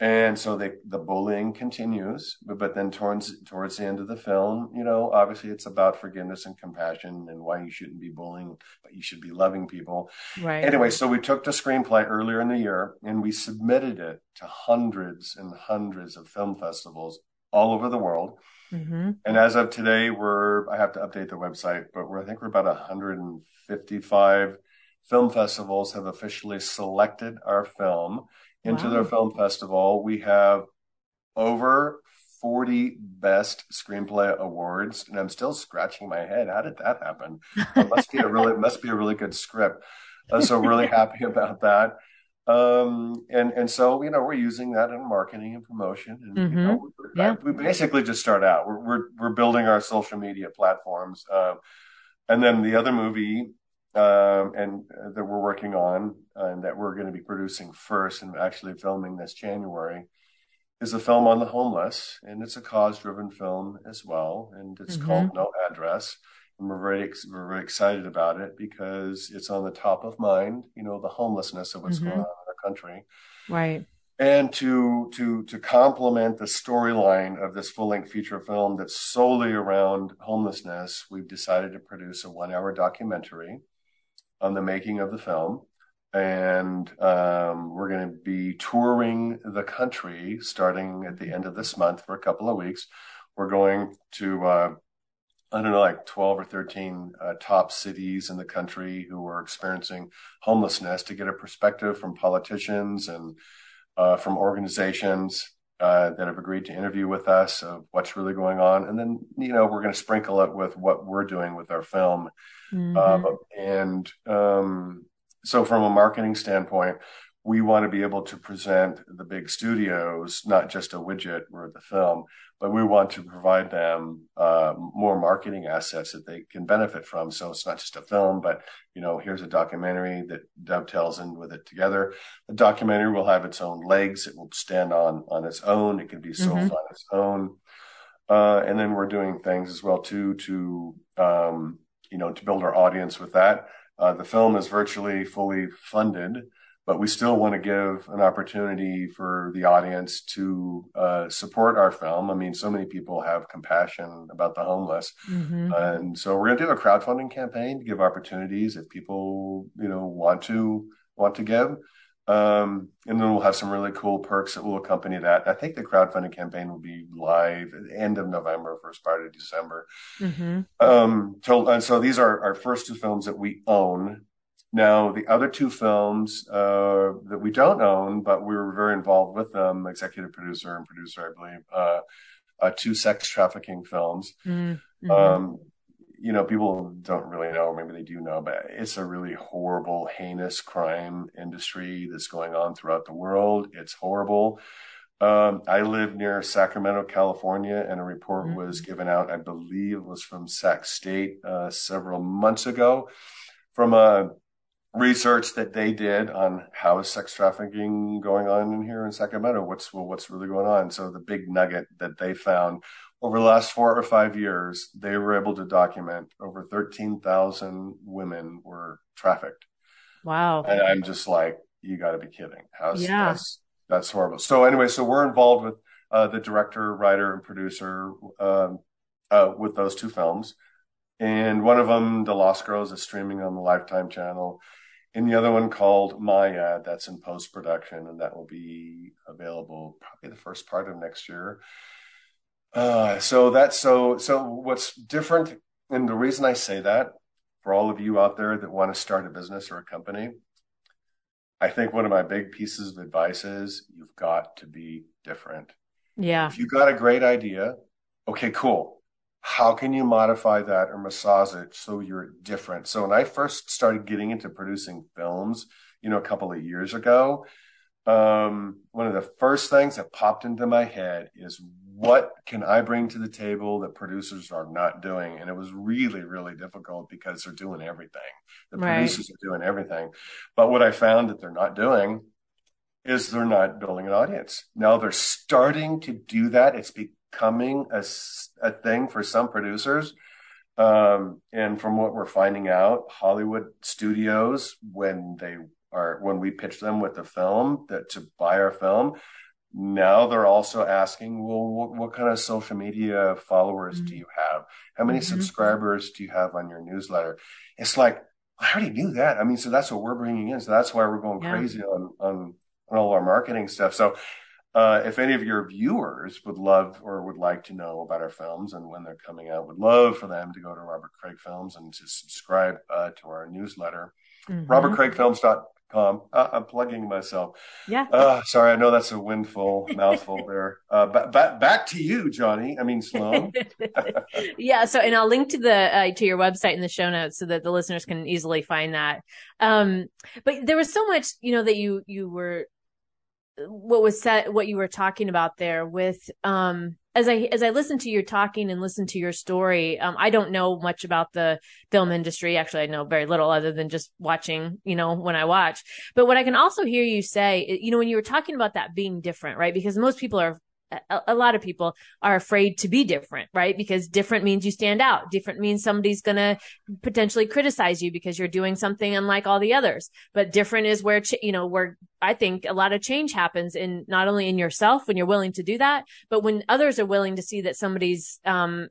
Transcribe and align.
And 0.00 0.38
so 0.38 0.56
they, 0.56 0.72
the 0.86 0.98
bullying 0.98 1.52
continues, 1.52 2.38
but, 2.46 2.58
but 2.58 2.74
then 2.74 2.90
towards 2.90 3.42
towards 3.42 3.76
the 3.76 3.84
end 3.84 4.00
of 4.00 4.08
the 4.08 4.16
film, 4.16 4.70
you 4.74 4.82
know, 4.82 5.10
obviously 5.12 5.50
it's 5.50 5.66
about 5.66 6.00
forgiveness 6.00 6.46
and 6.46 6.56
compassion 6.56 7.26
and 7.28 7.38
why 7.38 7.62
you 7.62 7.70
shouldn't 7.70 8.00
be 8.00 8.08
bullying, 8.08 8.56
but 8.82 8.94
you 8.94 9.02
should 9.02 9.20
be 9.20 9.30
loving 9.30 9.68
people. 9.68 10.10
Right. 10.40 10.64
Anyway, 10.64 10.88
so 10.88 11.06
we 11.06 11.20
took 11.20 11.44
the 11.44 11.50
screenplay 11.50 12.08
earlier 12.08 12.40
in 12.40 12.48
the 12.48 12.56
year 12.56 12.94
and 13.04 13.22
we 13.22 13.30
submitted 13.30 13.98
it 14.00 14.22
to 14.36 14.46
hundreds 14.46 15.36
and 15.36 15.52
hundreds 15.54 16.16
of 16.16 16.28
film 16.28 16.56
festivals 16.56 17.20
all 17.52 17.74
over 17.74 17.90
the 17.90 17.98
world. 17.98 18.38
Mm-hmm. 18.72 19.10
And 19.26 19.36
as 19.36 19.54
of 19.54 19.68
today, 19.68 20.08
we're 20.08 20.66
I 20.70 20.78
have 20.78 20.92
to 20.92 21.00
update 21.00 21.28
the 21.28 21.36
website, 21.36 21.84
but 21.92 22.08
we're 22.08 22.22
I 22.22 22.24
think 22.24 22.40
we're 22.40 22.48
about 22.48 22.64
155 22.64 24.56
film 25.08 25.28
festivals 25.28 25.92
have 25.92 26.06
officially 26.06 26.60
selected 26.60 27.36
our 27.44 27.64
film 27.64 28.26
into 28.64 28.84
Wow. 28.84 28.90
their 28.90 29.04
film 29.04 29.34
festival. 29.34 30.02
We 30.02 30.20
have 30.20 30.64
over 31.36 32.02
40 32.40 32.96
best 33.00 33.64
screenplay 33.72 34.36
awards, 34.38 35.06
and 35.08 35.18
I'm 35.18 35.28
still 35.28 35.52
scratching 35.52 36.08
my 36.08 36.20
head. 36.20 36.48
How 36.48 36.62
did 36.62 36.78
that 36.78 37.02
happen? 37.02 37.40
It 37.76 37.88
must 37.88 38.10
be 38.10 38.18
a 38.18 38.28
really 38.28 38.56
must 38.56 38.82
be 38.82 38.88
a 38.88 38.94
really 38.94 39.14
good 39.14 39.34
script. 39.34 39.84
Uh, 40.30 40.40
so 40.40 40.58
really 40.58 40.86
happy 41.00 41.24
about 41.24 41.60
that. 41.62 41.96
Um, 42.46 43.26
and 43.30 43.52
and 43.52 43.70
so 43.70 44.02
you 44.02 44.10
know 44.10 44.22
we're 44.22 44.32
using 44.34 44.72
that 44.72 44.90
in 44.90 45.06
marketing 45.08 45.54
and 45.54 45.62
promotion, 45.64 46.18
and 46.22 46.36
you 46.52 46.58
Mhm. 46.58 46.64
know 46.64 46.92
we're, 46.98 47.10
Yeah. 47.14 47.36
we 47.42 47.52
basically 47.52 48.02
just 48.02 48.20
start 48.20 48.42
out. 48.42 48.66
We're 48.66 48.78
we're 48.80 49.02
we're 49.18 49.30
building 49.34 49.66
our 49.66 49.80
social 49.80 50.18
media 50.18 50.48
platforms, 50.50 51.24
um, 51.30 51.58
and 52.28 52.42
then 52.42 52.62
the 52.62 52.74
other 52.76 52.92
movie 52.92 53.52
and 53.94 54.84
uh, 54.92 55.10
that 55.14 55.24
we're 55.24 55.40
working 55.40 55.74
on 55.74 56.14
and 56.36 56.64
that 56.64 56.76
we're 56.76 56.94
going 56.94 57.06
to 57.06 57.12
be 57.12 57.20
producing 57.20 57.72
first 57.72 58.22
and 58.22 58.36
actually 58.36 58.74
filming 58.74 59.16
this 59.16 59.34
January 59.34 60.06
is 60.80 60.94
a 60.94 60.98
film 60.98 61.26
on 61.26 61.38
the 61.38 61.44
homeless, 61.46 62.18
and 62.22 62.42
it's 62.42 62.56
a 62.56 62.60
cause-driven 62.62 63.30
film 63.30 63.78
as 63.86 64.02
well, 64.04 64.50
and 64.56 64.78
it's 64.80 64.96
Mhm. 64.96 65.04
called 65.06 65.34
No 65.34 65.50
Address. 65.68 66.16
And 66.58 66.68
we're 66.68 66.80
very 66.80 67.02
ex- 67.02 67.26
we're 67.30 67.48
very 67.48 67.62
excited 67.62 68.06
about 68.06 68.40
it 68.40 68.56
because 68.56 69.30
it's 69.34 69.50
on 69.50 69.64
the 69.64 69.70
top 69.70 70.04
of 70.04 70.18
mind, 70.18 70.64
you 70.74 70.82
know, 70.82 71.00
the 71.00 71.08
homelessness 71.08 71.74
of 71.74 71.82
what's 71.82 71.98
Mhm. 71.98 72.04
going 72.04 72.20
on 72.20 72.20
in 72.20 72.48
our 72.48 72.54
country. 72.62 73.04
Right. 73.48 73.86
And 74.18 74.52
to 74.54 75.10
to 75.14 75.42
to 75.44 75.58
complement 75.58 76.36
the 76.38 76.44
storyline 76.44 77.42
of 77.42 77.54
this 77.54 77.70
full-length 77.70 78.10
feature 78.10 78.40
film 78.40 78.76
that's 78.76 78.98
solely 79.00 79.52
around 79.52 80.12
homelessness, 80.20 81.06
we've 81.10 81.28
decided 81.28 81.72
to 81.72 81.78
produce 81.78 82.24
a 82.24 82.30
one-hour 82.30 82.72
documentary 82.72 83.62
on 84.40 84.54
the 84.54 84.62
making 84.62 85.00
of 85.00 85.10
the 85.10 85.18
film. 85.18 85.62
And 86.12 86.90
um, 87.00 87.74
we're 87.74 87.88
going 87.88 88.10
to 88.10 88.16
be 88.16 88.54
touring 88.54 89.38
the 89.44 89.62
country 89.62 90.38
starting 90.40 91.04
at 91.06 91.18
the 91.18 91.32
end 91.32 91.46
of 91.46 91.54
this 91.54 91.76
month 91.76 92.04
for 92.04 92.16
a 92.16 92.20
couple 92.20 92.48
of 92.48 92.56
weeks. 92.56 92.88
We're 93.36 93.50
going 93.50 93.94
to, 94.12 94.44
uh, 94.44 94.74
I 95.52 95.62
don't 95.62 95.70
know, 95.70 95.80
like 95.80 96.06
12 96.06 96.40
or 96.40 96.44
13 96.44 97.12
uh, 97.20 97.34
top 97.40 97.70
cities 97.70 98.28
in 98.28 98.36
the 98.36 98.44
country 98.44 99.06
who 99.08 99.24
are 99.26 99.40
experiencing 99.40 100.10
homelessness 100.42 101.04
to 101.04 101.14
get 101.14 101.28
a 101.28 101.32
perspective 101.32 101.98
from 101.98 102.16
politicians 102.16 103.08
and 103.08 103.36
uh, 103.96 104.16
from 104.16 104.36
organizations 104.36 105.48
uh, 105.80 106.10
that 106.10 106.26
have 106.26 106.38
agreed 106.38 106.66
to 106.66 106.72
interview 106.72 107.08
with 107.08 107.26
us 107.28 107.62
of 107.62 107.86
what's 107.90 108.16
really 108.16 108.34
going 108.34 108.60
on. 108.60 108.88
And 108.88 108.98
then, 108.98 109.20
you 109.38 109.52
know, 109.52 109.66
we're 109.66 109.82
going 109.82 109.94
to 109.94 109.98
sprinkle 109.98 110.42
it 110.42 110.54
with 110.54 110.76
what 110.76 111.06
we're 111.06 111.24
doing 111.24 111.54
with 111.54 111.70
our 111.70 111.82
film 111.82 112.30
Mhm. 112.72 112.96
uh, 112.96 113.36
and 113.58 114.12
um, 114.26 115.04
so, 115.44 115.64
from 115.64 115.82
a 115.82 115.90
marketing 115.90 116.34
standpoint, 116.34 116.98
we 117.42 117.62
want 117.62 117.84
to 117.84 117.88
be 117.88 118.02
able 118.02 118.22
to 118.22 118.36
present 118.36 119.00
the 119.16 119.24
big 119.24 119.48
studios 119.48 120.42
not 120.44 120.68
just 120.68 120.92
a 120.92 120.98
widget 120.98 121.42
or 121.52 121.70
the 121.72 121.80
film, 121.80 122.24
but 122.60 122.70
we 122.70 122.84
want 122.84 123.08
to 123.10 123.22
provide 123.22 123.70
them 123.70 124.22
uh, 124.36 124.74
more 124.76 125.18
marketing 125.18 125.64
assets 125.64 126.12
that 126.12 126.26
they 126.26 126.44
can 126.52 126.66
benefit 126.66 127.06
from. 127.06 127.30
So 127.30 127.48
it's 127.50 127.66
not 127.66 127.78
just 127.78 127.96
a 127.96 128.02
film, 128.02 128.42
but 128.42 128.60
you 128.94 129.00
know, 129.00 129.18
here's 129.18 129.40
a 129.40 129.46
documentary 129.46 130.22
that 130.28 130.42
dovetails 130.62 131.18
in 131.18 131.34
with 131.34 131.52
it 131.52 131.64
together. 131.64 132.12
The 132.48 132.54
documentary 132.54 133.10
will 133.12 133.26
have 133.26 133.46
its 133.46 133.62
own 133.62 133.86
legs; 133.86 134.26
it 134.26 134.36
will 134.36 134.50
stand 134.52 134.92
on 134.92 135.24
on 135.28 135.46
its 135.46 135.62
own. 135.62 135.98
It 135.98 136.10
can 136.10 136.20
be 136.20 136.34
sold 136.34 136.58
Mhm. 136.58 136.70
on 136.72 136.84
its 136.90 137.04
own. 137.10 137.56
Uh, 138.28 138.62
and 138.66 138.78
then 138.78 138.92
we're 138.92 139.08
doing 139.08 139.38
things 139.38 139.70
as 139.70 139.82
well 139.82 139.98
too 139.98 140.34
to 140.34 140.94
um, 141.16 141.78
you 142.12 142.18
know 142.18 142.32
to 142.32 142.44
build 142.44 142.62
our 142.62 142.74
audience 142.76 143.18
with 143.18 143.32
that. 143.32 143.68
Uh, 143.98 144.12
the 144.12 144.24
film 144.24 144.56
is 144.56 144.68
virtually 144.68 145.24
fully 145.24 145.68
funded, 145.70 146.42
but 146.86 146.98
we 146.98 147.06
still 147.06 147.36
want 147.36 147.52
to 147.54 147.58
give 147.58 148.08
an 148.08 148.20
opportunity 148.20 149.06
for 149.06 149.52
the 149.54 149.64
audience 149.64 150.22
to 150.22 150.84
uh, 150.94 151.28
support 151.28 151.76
our 151.76 151.92
film. 151.92 152.30
I 152.30 152.34
mean, 152.34 152.54
so 152.54 152.70
many 152.70 152.86
people 152.86 153.20
have 153.20 153.48
compassion 153.48 154.28
about 154.32 154.54
the 154.54 154.64
homeless, 154.64 155.12
Mhm. 155.30 155.72
and 155.96 156.18
so 156.18 156.36
we're 156.36 156.46
going 156.48 156.58
to 156.58 156.64
do 156.64 156.70
a 156.70 156.76
crowdfunding 156.76 157.30
campaign 157.30 157.78
to 157.78 157.84
give 157.84 158.00
opportunities 158.00 158.76
if 158.76 158.88
people 158.88 159.66
you 159.76 159.88
know 159.88 160.06
want 160.06 160.42
to 160.42 160.88
want 161.16 161.34
to 161.36 161.42
give. 161.42 161.76
Um, 162.28 162.90
and 163.08 163.18
then 163.20 163.32
we'll 163.32 163.42
have 163.42 163.56
some 163.56 163.70
really 163.70 163.90
cool 163.90 164.20
perks 164.20 164.54
that 164.54 164.62
will 164.64 164.76
accompany 164.76 165.18
that. 165.18 165.48
I 165.48 165.52
think 165.54 165.74
the 165.74 165.82
crowdfunding 165.82 166.32
campaign 166.32 166.68
will 166.70 166.78
be 166.78 167.06
live 167.16 167.68
at 167.74 167.88
the 167.88 167.98
end 167.98 168.18
of 168.18 168.28
November, 168.28 168.78
first 168.82 169.02
part 169.02 169.26
of 169.26 169.32
December. 169.32 169.86
Mhm. 170.20 170.64
Um, 170.78 171.36
so, 171.44 171.66
and 171.68 171.82
so 171.82 171.98
these 171.98 172.20
are 172.20 172.40
our 172.44 172.54
first 172.54 172.86
two 172.86 172.94
films 172.94 173.24
that 173.26 173.36
we 173.36 173.62
own. 173.66 174.26
Now, 174.72 175.10
the 175.12 175.26
other 175.26 175.48
two 175.48 175.68
films 175.68 176.48
uh, 176.48 177.12
that 177.28 177.38
we 177.40 177.50
don't 177.50 177.82
own, 177.82 178.22
but 178.22 178.44
we 178.44 178.54
were 178.54 178.72
very 178.72 178.94
involved 178.94 179.36
with 179.36 179.52
them, 179.52 179.86
executive 179.86 180.32
producer 180.32 180.76
and 180.76 180.86
producer, 180.86 181.34
I 181.36 181.40
believe, 181.40 181.64
uh, 181.74 182.00
uh, 182.60 182.70
two 182.76 182.94
sex 182.94 183.28
trafficking 183.28 183.84
films. 183.84 184.34
Mhm. 184.46 184.80
Mhm. 185.02 185.10
Um, 185.10 185.58
you 186.20 186.32
know, 186.32 186.44
people 186.44 186.90
don't 187.02 187.26
really 187.26 187.50
know, 187.50 187.64
or 187.64 187.74
maybe 187.74 187.92
they 187.98 188.04
do 188.04 188.20
know, 188.20 188.42
but 188.42 188.66
it's 188.68 188.98
a 188.98 189.04
really 189.04 189.32
horrible, 189.32 190.06
heinous 190.06 190.60
crime 190.60 191.30
industry 191.36 192.08
that's 192.12 192.28
going 192.28 192.54
on 192.54 192.74
throughout 192.74 193.06
the 193.06 193.14
world. 193.14 193.68
It's 193.72 193.94
horrible. 193.94 194.60
Um, 195.20 195.62
I 195.66 195.80
live 195.82 196.14
near 196.14 196.42
Sacramento, 196.42 197.04
California, 197.04 197.84
and 197.88 198.00
a 198.00 198.04
report 198.04 198.46
Mhm. 198.48 198.54
was 198.54 198.82
given 198.82 199.08
out, 199.08 199.30
I 199.30 199.36
believe 199.36 199.96
it 199.96 200.04
was 200.04 200.22
from 200.22 200.46
Sac 200.46 200.84
State 200.84 201.44
uh, 201.44 201.70
several 201.70 202.22
months 202.22 202.66
ago, 202.66 203.08
from 203.72 203.94
a 203.94 204.30
research 204.94 205.54
that 205.54 205.72
they 205.72 205.92
did 205.92 206.30
on 206.30 206.64
how 206.72 206.98
is 206.98 207.08
sex 207.08 207.34
trafficking 207.34 208.20
going 208.20 208.48
on 208.48 208.72
in 208.72 208.82
here 208.82 209.06
in 209.06 209.12
Sacramento. 209.12 209.62
What's 209.62 209.92
well, 209.92 210.06
what's 210.06 210.30
really 210.30 210.48
going 210.48 210.66
on? 210.66 210.90
So 210.90 211.10
the 211.10 211.20
big 211.20 211.48
nugget 211.48 211.86
that 211.98 212.18
they 212.18 212.34
found 212.34 212.82
over 213.22 213.38
the 213.38 213.44
last 213.44 213.72
four 213.72 213.96
or 213.96 214.02
five 214.02 214.36
years, 214.36 214.90
they 214.94 215.16
were 215.16 215.38
able 215.38 215.54
to 215.54 215.64
document 215.66 216.28
over 216.40 216.66
13,000 216.70 217.94
women 218.04 218.60
were 218.64 218.98
trafficked. 219.14 219.66
wow. 220.24 220.62
And 220.62 220.80
I'm 220.80 221.02
just 221.02 221.28
like, 221.28 221.58
you 221.82 221.98
got 221.98 222.12
to 222.12 222.18
be 222.18 222.28
kidding. 222.28 222.64
How's 222.72 223.02
Yeah. 223.02 223.26
that's 223.26 223.60
that's 223.88 224.10
horrible. 224.10 224.38
So 224.38 224.64
anyway, 224.64 224.88
so 224.88 225.04
we're 225.04 225.26
involved 225.28 225.64
with 225.64 225.74
uh, 226.10 226.28
the 226.28 226.40
director, 226.40 226.94
writer, 226.94 227.34
and 227.34 227.42
producer 227.42 228.12
um, 228.38 228.78
uh, 229.30 229.52
with 229.56 229.76
those 229.76 229.94
two 229.94 230.08
films, 230.08 230.54
and 231.18 231.62
one 231.62 231.78
of 231.78 231.86
them, 231.86 232.24
The 232.24 232.34
Lost 232.34 232.64
Girls, 232.64 232.92
is 232.92 233.02
streaming 233.02 233.42
on 233.42 233.54
the 233.54 233.60
Lifetime 233.60 234.08
channel, 234.08 234.60
and 235.14 235.28
the 235.28 235.34
other 235.36 235.50
one 235.50 235.70
called 235.70 236.20
Maya, 236.20 236.80
that's 236.84 237.08
in 237.08 237.20
post 237.20 237.52
production, 237.52 238.06
and 238.06 238.20
that 238.20 238.36
will 238.36 238.46
be 238.46 239.12
available 239.26 239.96
probably 240.00 240.30
the 240.30 240.42
first 240.42 240.66
part 240.66 240.88
of 240.88 240.96
next 240.96 241.28
year. 241.28 241.60
Uh, 242.72 243.18
so 243.18 243.50
that's 243.50 243.78
so 243.78 244.18
so. 244.18 244.44
What's 244.44 244.94
different, 244.94 245.60
and 245.90 246.08
the 246.08 246.14
reason 246.14 246.44
I 246.44 246.52
say 246.52 246.80
that 246.80 247.14
for 247.62 247.74
all 247.74 247.90
of 247.90 248.00
you 248.00 248.20
out 248.20 248.36
there 248.36 248.56
that 248.56 248.70
want 248.70 248.94
to 248.94 249.00
start 249.00 249.26
a 249.26 249.30
business 249.30 249.70
or 249.70 249.78
a 249.78 249.84
company, 249.84 250.30
I 251.60 251.68
think 251.68 251.92
one 251.92 252.04
of 252.04 252.10
my 252.10 252.22
big 252.22 252.52
pieces 252.52 252.96
of 252.96 253.04
advice 253.04 253.44
is 253.44 253.86
you've 253.94 254.14
got 254.16 254.56
to 254.58 254.66
be 254.66 255.04
different. 255.24 255.72
Yeah. 256.16 256.46
If 256.46 256.58
you 256.58 256.66
got 256.66 256.88
a 256.88 256.94
great 256.94 257.22
idea, 257.22 257.74
okay, 258.28 258.50
cool. 258.50 258.99
How 259.40 259.72
can 259.74 259.92
you 259.92 260.04
modify 260.04 260.62
that 260.62 260.90
or 260.90 260.98
massage 260.98 261.54
it 261.54 261.74
so 261.74 262.00
you're 262.00 262.30
different? 262.42 262.86
So 262.86 263.02
when 263.02 263.12
I 263.12 263.24
first 263.24 263.70
started 263.70 264.06
getting 264.06 264.30
into 264.30 264.48
producing 264.48 265.06
films, 265.16 265.66
you 266.02 266.10
know, 266.10 266.18
a 266.18 266.22
couple 266.22 266.52
of 266.52 266.62
years 266.62 266.94
ago, 266.94 267.46
um, 268.06 268.80
one 268.92 269.06
of 269.06 269.14
the 269.14 269.28
first 269.38 269.70
things 269.70 269.96
that 269.96 270.12
popped 270.12 270.44
into 270.44 270.66
my 270.66 270.84
head 270.84 271.30
is 271.36 271.60
what 271.94 272.32
can 272.46 272.62
I 272.62 272.80
bring 272.80 273.08
to 273.08 273.18
the 273.18 273.28
table 273.28 273.80
that 273.80 273.94
producers 273.94 274.50
are 274.50 274.66
not 274.70 275.02
doing? 275.02 275.38
And 275.38 275.50
it 275.50 275.56
was 275.56 275.70
really, 275.72 276.22
really 276.22 276.54
difficult 276.54 277.10
because 277.10 277.42
they're 277.42 277.52
doing 277.52 277.82
everything. 277.82 278.22
The 278.72 278.78
Right. 278.78 278.96
producers 278.96 279.30
are 279.30 279.48
doing 279.48 279.62
everything. 279.62 280.10
But 280.56 280.70
what 280.70 280.82
I 280.82 280.92
found 280.92 281.28
that 281.28 281.40
they're 281.40 281.50
not 281.50 281.76
doing 281.76 282.22
is 283.04 283.30
they're 283.30 283.44
not 283.44 283.80
building 283.80 284.06
an 284.06 284.12
audience. 284.12 284.64
Now 284.74 284.96
they're 284.98 285.12
starting 285.12 286.00
to 286.02 286.12
do 286.12 286.50
that. 286.50 286.74
It's 286.74 286.90
becoming 287.30 287.86
a 287.92 288.72
thing 288.72 289.08
for 289.08 289.22
some 289.22 289.48
producers. 289.48 290.14
Um, 290.78 291.42
and 291.52 291.80
from 291.80 291.96
what 291.96 292.14
we're 292.14 292.26
finding 292.26 292.68
out, 292.68 293.04
Hollywood 293.10 293.66
studios, 293.82 294.76
when 294.92 295.36
they 295.38 295.56
are, 295.92 296.18
when 296.22 296.40
we 296.40 296.50
pitch 296.50 296.80
them 296.80 297.00
with 297.00 297.14
the 297.14 297.24
film 297.24 297.86
that 297.88 298.10
to 298.10 298.28
buy 298.38 298.58
our 298.60 298.70
film. 298.70 299.14
Now 299.72 300.26
they're 300.26 300.46
also 300.46 300.84
asking, 300.84 301.46
well, 301.46 301.66
what, 301.66 301.94
what 301.94 302.12
kind 302.12 302.28
of 302.28 302.38
social 302.38 302.76
media 302.76 303.36
followers 303.46 303.96
mm-hmm. 303.96 304.06
do 304.06 304.16
you 304.16 304.26
have? 304.36 304.64
How 304.94 305.04
many 305.04 305.18
mm-hmm. 305.18 305.26
subscribers 305.26 306.10
do 306.12 306.24
you 306.24 306.30
have 306.30 306.54
on 306.54 306.68
your 306.68 306.80
newsletter? 306.80 307.38
It's 307.76 307.96
like 307.96 308.22
I 308.58 308.72
already 308.72 308.90
knew 308.90 309.12
that. 309.12 309.38
I 309.38 309.44
mean, 309.44 309.56
so 309.56 309.70
that's 309.70 309.92
what 309.92 310.02
we're 310.02 310.16
bringing 310.16 310.48
in. 310.48 310.60
So 310.60 310.70
that's 310.70 310.92
why 310.92 311.06
we're 311.06 311.20
going 311.20 311.42
yeah. 311.42 311.50
crazy 311.50 311.82
on, 311.82 312.10
on 312.18 312.54
on 312.88 312.98
all 312.98 313.12
our 313.12 313.24
marketing 313.24 313.68
stuff. 313.68 313.94
So 313.94 314.16
uh, 314.74 315.02
if 315.04 315.18
any 315.18 315.34
of 315.34 315.42
your 315.42 315.66
viewers 315.66 316.44
would 316.44 316.58
love 316.58 317.00
or 317.02 317.22
would 317.22 317.36
like 317.36 317.64
to 317.64 317.74
know 317.74 318.02
about 318.02 318.20
our 318.20 318.30
films 318.30 318.72
and 318.72 318.88
when 318.88 319.02
they're 319.02 319.16
coming 319.26 319.50
out, 319.50 319.66
would 319.66 319.78
love 319.78 320.16
for 320.16 320.28
them 320.28 320.52
to 320.52 320.60
go 320.60 320.74
to 320.74 320.80
Robert 320.80 321.10
Craig 321.20 321.38
Films 321.40 321.74
and 321.74 321.92
to 321.92 322.06
subscribe 322.06 322.76
uh, 322.88 323.10
to 323.10 323.28
our 323.28 323.48
newsletter, 323.50 324.14
mm-hmm. 324.48 324.70
robertcraigfilms.com. 324.70 326.22
Uh, 326.32 326.48
I'm 326.52 326.66
plugging 326.66 327.08
myself. 327.08 327.58
Yeah. 327.88 328.06
Uh, 328.12 328.42
sorry, 328.44 328.70
I 328.70 328.76
know 328.76 328.92
that's 328.92 329.10
a 329.10 329.18
windful 329.18 329.88
mouthful 329.96 330.46
there. 330.46 330.78
Uh, 330.88 331.06
but 331.06 331.32
back 331.32 331.58
back 331.58 331.86
to 331.86 332.00
you, 332.00 332.30
Johnny. 332.30 332.78
I 332.78 332.84
mean 332.84 333.02
Sloan. 333.02 333.50
yeah. 334.56 334.84
So, 334.84 335.00
and 335.00 335.16
I'll 335.16 335.26
link 335.26 335.48
to 335.48 335.58
the 335.58 335.74
uh, 335.74 336.14
to 336.14 336.24
your 336.24 336.38
website 336.38 336.74
in 336.74 336.80
the 336.80 336.88
show 336.88 337.10
notes 337.10 337.38
so 337.38 337.46
that 337.46 337.64
the 337.64 337.72
listeners 337.72 338.04
can 338.04 338.28
easily 338.28 338.62
find 338.62 338.94
that. 338.94 339.24
Um, 339.58 340.06
but 340.44 340.64
there 340.64 340.76
was 340.76 340.92
so 340.92 341.04
much, 341.08 341.26
you 341.40 341.50
know, 341.50 341.64
that 341.64 341.76
you 341.76 342.02
you 342.06 342.28
were 342.28 342.66
what 343.58 344.02
was 344.02 344.20
said, 344.20 344.52
what 344.52 344.68
you 344.68 344.76
were 344.76 344.88
talking 344.88 345.28
about 345.28 345.56
there 345.56 345.86
with, 345.86 346.30
um, 346.44 346.96
as 347.14 347.28
I, 347.28 347.48
as 347.52 347.62
I 347.62 347.70
listen 347.70 347.98
to 347.98 348.10
your 348.10 348.22
talking 348.22 348.70
and 348.70 348.80
listen 348.80 349.06
to 349.08 349.18
your 349.18 349.32
story, 349.32 349.98
um, 349.98 350.14
I 350.18 350.30
don't 350.30 350.52
know 350.52 350.78
much 350.78 351.04
about 351.04 351.32
the 351.32 351.58
film 351.90 352.12
industry. 352.12 352.56
Actually, 352.56 352.84
I 352.84 352.86
know 352.86 353.04
very 353.04 353.26
little 353.26 353.50
other 353.50 353.72
than 353.72 353.88
just 353.88 354.10
watching, 354.18 354.78
you 354.84 354.94
know, 354.94 355.14
when 355.14 355.34
I 355.34 355.44
watch. 355.44 355.82
But 356.14 356.26
what 356.26 356.36
I 356.36 356.44
can 356.44 356.54
also 356.54 356.84
hear 356.84 357.02
you 357.02 357.20
say, 357.20 357.78
you 357.82 357.90
know, 357.90 357.98
when 357.98 358.08
you 358.08 358.16
were 358.16 358.22
talking 358.22 358.54
about 358.54 358.74
that 358.74 358.94
being 358.94 359.20
different, 359.20 359.58
right? 359.58 359.74
Because 359.74 359.98
most 359.98 360.18
people 360.18 360.38
are 360.38 360.60
a, 360.90 361.20
a 361.28 361.34
lot 361.34 361.54
of 361.54 361.62
people 361.62 361.94
are 362.22 362.34
afraid 362.34 362.78
to 362.78 362.88
be 362.88 363.04
different, 363.04 363.48
right? 363.54 363.76
Because 363.76 364.08
different 364.08 364.44
means 364.44 364.64
you 364.64 364.70
stand 364.70 365.00
out. 365.00 365.30
Different 365.30 365.60
means 365.60 365.82
somebody's 365.82 366.22
going 366.22 366.36
to 366.36 366.58
potentially 367.02 367.46
criticize 367.46 368.02
you 368.02 368.10
because 368.12 368.38
you're 368.38 368.48
doing 368.48 368.76
something 368.76 369.14
unlike 369.14 369.46
all 369.46 369.60
the 369.60 369.74
others. 369.74 370.10
But 370.34 370.52
different 370.52 370.86
is 370.86 371.02
where, 371.02 371.20
ch- 371.20 371.34
you 371.42 371.52
know, 371.52 371.66
where 371.66 371.96
I 372.20 372.34
think 372.34 372.64
a 372.68 372.74
lot 372.74 372.92
of 372.92 373.02
change 373.02 373.32
happens 373.32 373.74
in 373.74 374.04
not 374.08 374.28
only 374.28 374.48
in 374.48 374.58
yourself 374.58 375.06
when 375.06 375.16
you're 375.16 375.26
willing 375.26 375.52
to 375.52 375.62
do 375.62 375.78
that, 375.78 376.04
but 376.28 376.42
when 376.42 376.64
others 376.68 376.98
are 376.98 377.06
willing 377.06 377.36
to 377.36 377.42
see 377.42 377.62
that 377.62 377.76
somebody's, 377.76 378.40
um, 378.44 378.88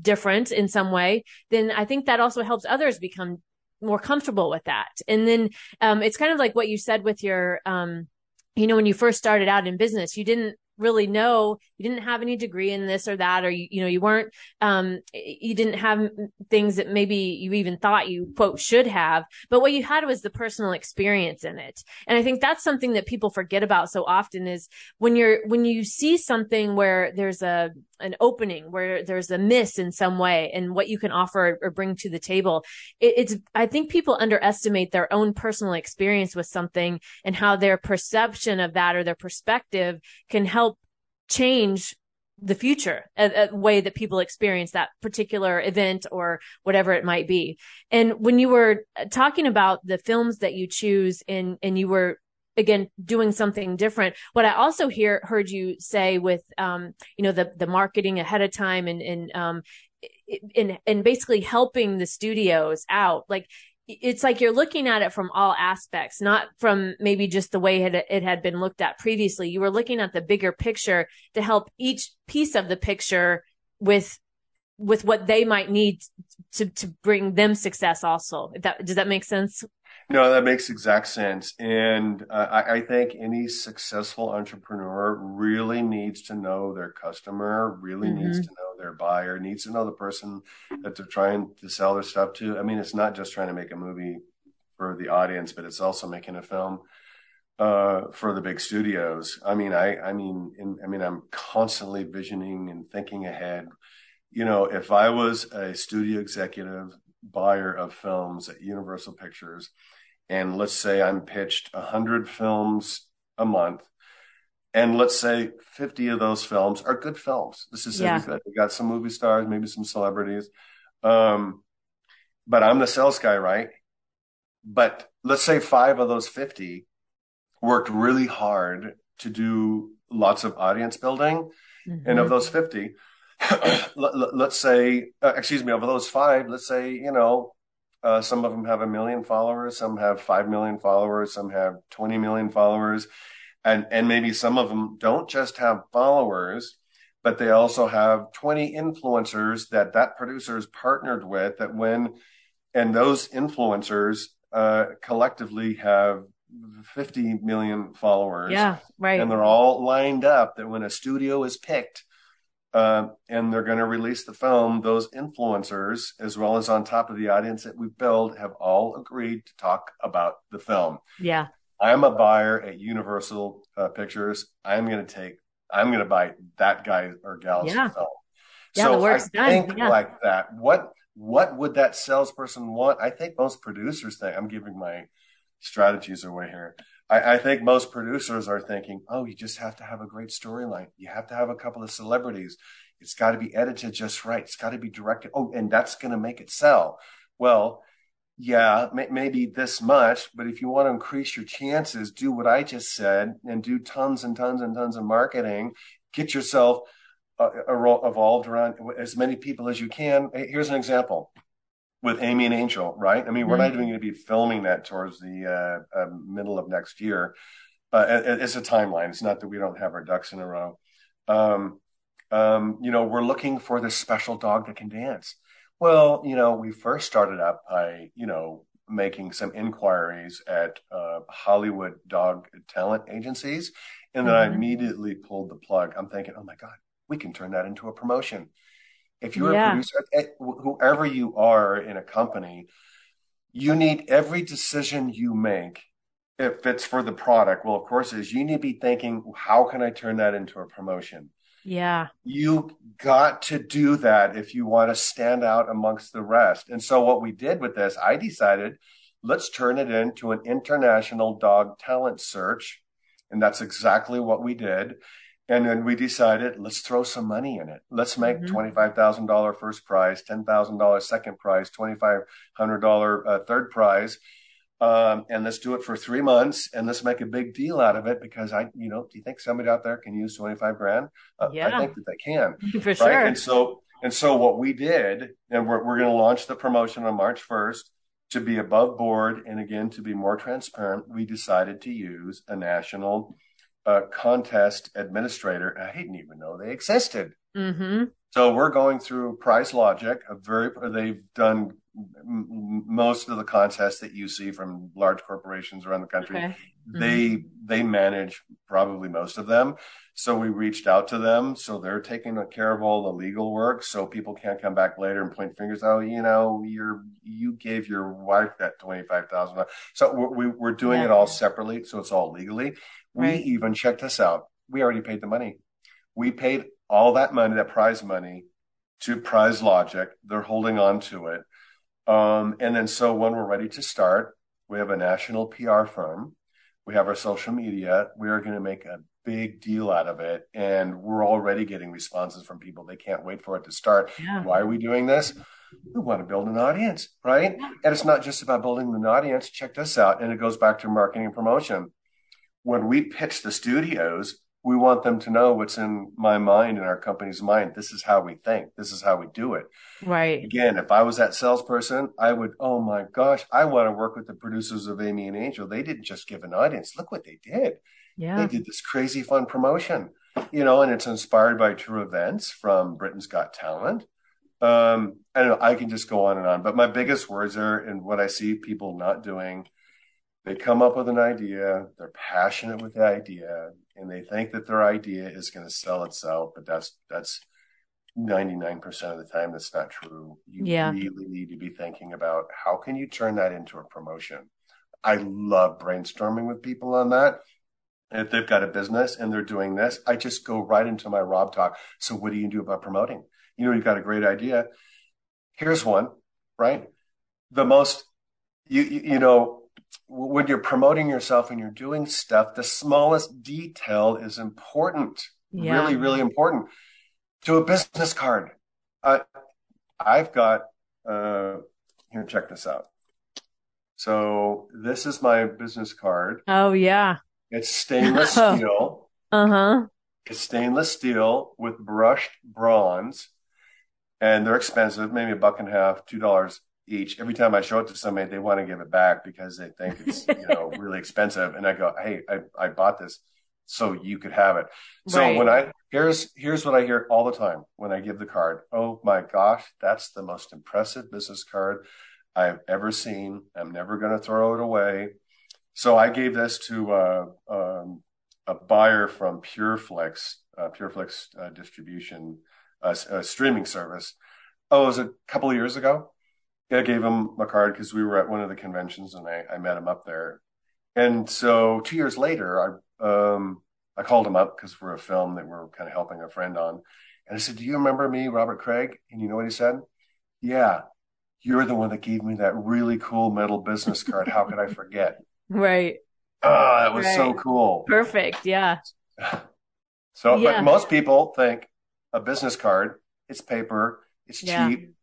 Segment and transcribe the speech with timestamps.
[0.00, 3.42] different in some way, then I think that also helps others become
[3.80, 4.90] more comfortable with that.
[5.06, 8.08] And then, um, it's kind of like what you said with your, um,
[8.54, 12.04] you know, when you first started out in business, you didn't really know you didn't
[12.04, 15.54] have any degree in this or that or you, you know you weren't um you
[15.54, 16.10] didn't have
[16.50, 20.22] things that maybe you even thought you quote should have but what you had was
[20.22, 21.82] the personal experience in it.
[22.06, 24.68] And i think that's something that people forget about so often is
[24.98, 27.70] when you're when you see something where there's a
[28.02, 31.70] an opening where there's a miss in some way and what you can offer or
[31.70, 32.64] bring to the table
[33.00, 37.76] it, it's i think people underestimate their own personal experience with something and how their
[37.76, 40.71] perception of that or their perspective can help
[41.32, 41.96] change
[42.40, 47.28] the future, a, a, way that people experience that particular event or whatever it might
[47.28, 47.58] be.
[47.90, 52.18] And when you were talking about the films that you choose and, and you were
[52.56, 57.32] again doing something different what i also hear heard you say with um you know
[57.32, 59.62] the the marketing ahead of time and and um
[60.54, 63.46] and and basically helping the studios out like
[63.88, 67.82] it's like you're looking at it from all aspects, not from maybe just the way
[67.82, 69.50] it, it, had been looked at previously.
[69.50, 73.44] You were looking at the bigger picture to help each piece of the picture
[73.80, 74.18] with
[74.78, 76.00] with what they might need
[76.52, 78.04] to to bring them success.
[78.04, 79.64] Also, if that does that make sense?
[80.08, 81.54] No, that makes exact sense.
[81.58, 88.08] And uh, I, I, think any successful entrepreneur really needs to know their customer, really
[88.08, 88.24] mm-hmm.
[88.24, 90.42] needs to know their buyer, needs to know the person
[90.82, 92.58] that they're trying to sell their stuff to.
[92.58, 94.18] I mean, it's not just trying to make a movie
[94.76, 96.80] for the audience, but it's also making a film
[97.58, 99.38] uh, for the big studios.
[99.46, 103.68] I mean, I, I mean, in, I mean, I'm constantly visioning and thinking ahead.
[104.30, 106.92] You know, if I was a studio executive
[107.22, 109.70] buyer of films at Universal Pictures,
[110.28, 113.06] and let's say I'm pitched a 100 films
[113.38, 113.82] a month,
[114.74, 117.66] and let's say 50 of those films are good films.
[117.70, 118.18] This is yeah.
[118.24, 118.40] good.
[118.46, 120.48] We got some movie stars, maybe some celebrities.
[121.02, 121.62] Um,
[122.46, 123.68] but I'm the sales guy, right?
[124.64, 126.86] But let's say five of those 50
[127.60, 131.50] worked really hard to do lots of audience building.
[131.86, 132.08] Mm-hmm.
[132.08, 132.94] And of those 50,
[133.96, 137.52] let, us say, uh, excuse me, of those five, let's say, you know,
[138.02, 141.76] uh, some of them have a million followers, some have 5 million followers, some have
[141.90, 143.06] 20 million followers.
[143.64, 146.78] And, and maybe some of them don't just have followers,
[147.22, 152.14] but they also have 20 influencers that that producer is partnered with that when,
[152.74, 156.24] and those influencers uh, collectively have
[156.94, 158.52] 50 million followers.
[158.52, 159.20] Yeah, right.
[159.20, 162.04] And they're all lined up that when a studio is picked,
[162.74, 164.80] uh, and they're going to release the film.
[164.80, 168.96] Those influencers, as well as on top of the audience that we build, have all
[168.96, 170.98] agreed to talk about the film.
[171.20, 171.48] Yeah.
[171.82, 174.46] I'm a buyer at Universal uh, Pictures.
[174.64, 175.34] I'm going to take,
[175.70, 177.88] I'm going to buy that guy or gal's yeah.
[177.88, 178.06] film.
[178.76, 179.66] Yeah, so the work's I done.
[179.66, 179.88] think yeah.
[179.88, 180.54] like that.
[180.54, 182.98] What what would that salesperson want?
[183.02, 185.04] I think most producers think I'm giving my
[185.60, 186.74] strategies away here.
[187.10, 190.30] I, I, think most producers are thinking, oh, you just have to have a great
[190.30, 190.86] storyline.
[190.96, 192.56] You have to have a couple of celebrities.
[193.00, 194.42] It's got to be edited just right.
[194.42, 195.32] It's got to be directed.
[195.34, 196.98] Oh, and that's going to make it sell.
[197.38, 197.82] Well,
[198.38, 202.46] yeah, may, maybe this much, but if you want to increase your chances, do what
[202.46, 205.72] I just said and do tons and tons and tons of marketing.
[206.12, 206.80] Get yourself
[207.38, 210.30] uh, evolved around as many people as you can.
[210.34, 211.32] Here's an example.
[212.02, 213.26] with Amy and Angel, right?
[213.26, 213.74] I mean, we're not Mm-hmm.
[213.74, 215.46] even going to be filming that towards the
[215.96, 217.34] uh, uh, middle of next year.
[217.92, 219.10] Uh, it's a timeline.
[219.10, 220.78] It's not that we don't have our ducks in a row.
[221.28, 221.80] Um,
[222.30, 225.36] um, you know, we're looking for this special dog that can dance.
[225.82, 231.22] Well, you know, we first started up by, you know, making some inquiries at uh,
[231.28, 233.72] Hollywood dog talent agencies.
[234.14, 234.54] And then I Mhm.
[234.54, 235.94] immediately pulled the plug.
[235.96, 236.76] I'm thinking, oh my God,
[237.08, 238.50] we can turn that into a promotion.
[239.20, 239.58] If you're Yeah.
[239.58, 242.68] a producer, eh, whoever you are in a company,
[243.50, 245.82] you need every decision you make,
[246.38, 249.64] if it's for the product, well, of course, is you need to be thinking, how
[249.64, 251.30] can I turn that into a promotion?
[251.64, 252.08] Yeah.
[252.24, 256.68] You got to do that if you want to stand out amongst the rest.
[256.68, 258.76] And so, what we did with this, I decided
[259.22, 262.82] let's turn it into an international dog talent search.
[263.30, 264.96] And that's exactly what we did.
[265.48, 267.80] And then we decided let's throw some money in it.
[267.90, 268.48] Let's make Mhm.
[268.48, 274.18] $25,000 first prize, $10,000 second prize, $2,500 uh, third prize.
[274.82, 277.94] Um, and let's do it for three months and let's make a big deal out
[277.94, 280.76] of it because I, you know, do you think somebody out there can use 25
[280.76, 281.06] grand?
[281.38, 282.96] Uh, I think that they can For right?
[282.96, 283.24] sure.
[283.24, 287.04] And so and so what we did, and we're we're going to launch the promotion
[287.04, 287.92] on March first
[288.30, 291.04] to be above board, and again to be more transparent.
[291.08, 293.36] We decided to use a national
[293.86, 295.78] uh, contest administrator.
[295.78, 297.34] I didn't even know they existed.
[297.56, 298.04] Mm-hmm.
[298.30, 300.18] So we're going through PrizeLogic.
[300.28, 301.74] A very they've done
[302.24, 306.56] most of the contests that you see from large corporations around the country Okay.
[306.88, 306.98] Mm-hmm.
[307.00, 309.76] they they manage probably most of them.
[310.14, 311.54] So we reached out to them.
[311.54, 313.82] So they're taking care of all the legal work.
[313.84, 317.88] So people can't come back later and point fingers oh you know you're you gave
[317.88, 321.06] your wife that 25000 so we, we, we're doing Yeah.
[321.06, 322.74] it all separately so it's all legally.
[323.14, 324.46] We even checked this out.
[324.70, 325.58] We already paid the money.
[326.14, 328.44] We paid all that money that prize money
[329.00, 330.08] to PrizeLogic.
[330.24, 331.42] They're holding on to it
[332.06, 334.36] um, and then so when we're ready to start
[334.68, 336.34] we have a national pr firm
[336.86, 338.08] we have our social media.
[338.16, 340.48] We are going to make a big deal out of it.
[340.52, 342.84] And we're already getting responses from people.
[342.84, 344.10] They can't wait for it to start.
[344.18, 344.42] Yeah.
[344.42, 345.32] Why are we doing this?
[345.94, 347.56] We want to build an audience, right?
[347.56, 349.48] And it's not just about building an audience.
[349.48, 350.22] Check this out.
[350.22, 351.92] And it goes back to marketing and promotion.
[352.64, 356.86] When we pitch the studios, we want them to know what's in my mind and
[356.86, 357.72] our company's mind.
[357.74, 358.68] This is how we think.
[358.76, 359.64] This is how we do it.
[360.04, 360.44] Right.
[360.44, 364.14] Again, if I was that salesperson, I would, oh my gosh, I want to work
[364.14, 365.66] with the producers of Amy and Angel.
[365.66, 366.96] They didn't just give an audience.
[366.96, 367.74] Look what they did.
[368.16, 368.36] Yeah.
[368.36, 370.10] They did this crazy fun promotion,
[370.52, 374.06] you know, and it's inspired by true events from Britain's Got Talent.
[374.60, 377.56] Um, I don't know, I can just go on and on, but my biggest words
[377.56, 379.66] are, and what I see people not doing,
[380.44, 384.66] they come up with an idea, they're passionate with the idea, and they think that
[384.66, 387.40] their idea is going to sell itself, but that's, that's
[388.18, 390.38] 99% of the time that's not true.
[390.46, 390.90] You Yeah.
[390.90, 394.50] really need to be thinking about how can you turn that into a promotion.
[395.04, 397.40] I love brainstorming with people on that.
[398.10, 401.20] If they've got a business and they're doing this, I just go right into my
[401.20, 401.78] Rob talk.
[401.98, 403.24] So what do you do about promoting?
[403.56, 404.66] You know, you've got a great idea.
[405.56, 406.08] Here's one,
[406.58, 406.88] right?
[407.50, 408.04] The most,
[408.66, 409.61] you, you, you know,
[410.08, 415.22] when you're promoting yourself and you're doing stuff, the smallest detail is important.
[415.52, 415.80] Yeah.
[415.80, 416.66] Really, really important.
[417.44, 418.50] To a business card.
[419.02, 419.20] Uh,
[419.98, 420.62] I've got,
[421.08, 421.56] uh,
[422.10, 422.86] here, check this out.
[423.96, 426.42] So this is my business card.
[426.46, 427.16] Oh yeah.
[427.50, 428.56] It's stainless Oh.
[428.56, 429.10] steel.
[429.30, 429.86] Uh-huh.
[430.26, 433.28] It's stainless steel with brushed bronze,
[434.20, 437.20] and they're expensive, maybe a buck and a half, two dollars each.
[437.20, 439.70] Every time I show it to somebody, they want to give it back because they
[439.78, 441.54] think it's you know really expensive.
[441.54, 443.20] And I go, hey, I, I bought this
[443.66, 444.66] so you could have it.
[445.06, 445.36] So Right.
[445.36, 448.60] when I here's here's what I hear all the time when I give the card.
[448.72, 451.86] Oh my gosh, that's the most impressive business card
[452.34, 453.42] I've ever seen.
[453.56, 455.08] I'm never going to throw it away.
[455.74, 458.02] So I gave this to uh, um,
[458.46, 462.38] a buyer from PureFlex, uh, PureFlix uh, distribution,
[462.84, 464.14] uh, s- uh, streaming service.
[464.70, 466.11] Oh, it was a couple of years ago.
[466.78, 469.44] I gave him a card because we were at one of the conventions and I,
[469.52, 470.40] I met him up there.
[470.96, 473.04] And so two years later, I
[473.34, 473.62] um,
[473.96, 476.56] I called him up because we're a film that we're kind of helping a friend
[476.56, 476.82] on.
[477.28, 478.98] And I said, Do you remember me, Robert Craig?
[479.10, 479.80] And you know what he said?
[480.40, 480.82] Yeah,
[481.42, 484.28] you're the one that gave me that really cool metal business card.
[484.28, 485.18] How could I forget?
[485.48, 485.96] Right.
[486.42, 487.84] Oh, that was so cool.
[487.86, 488.46] Perfect.
[488.46, 488.78] Yeah.
[490.14, 490.52] So, Yeah.
[490.52, 491.68] but most people think
[492.12, 494.68] a business card, it's paper, it's Yeah.
[494.68, 494.94] cheap,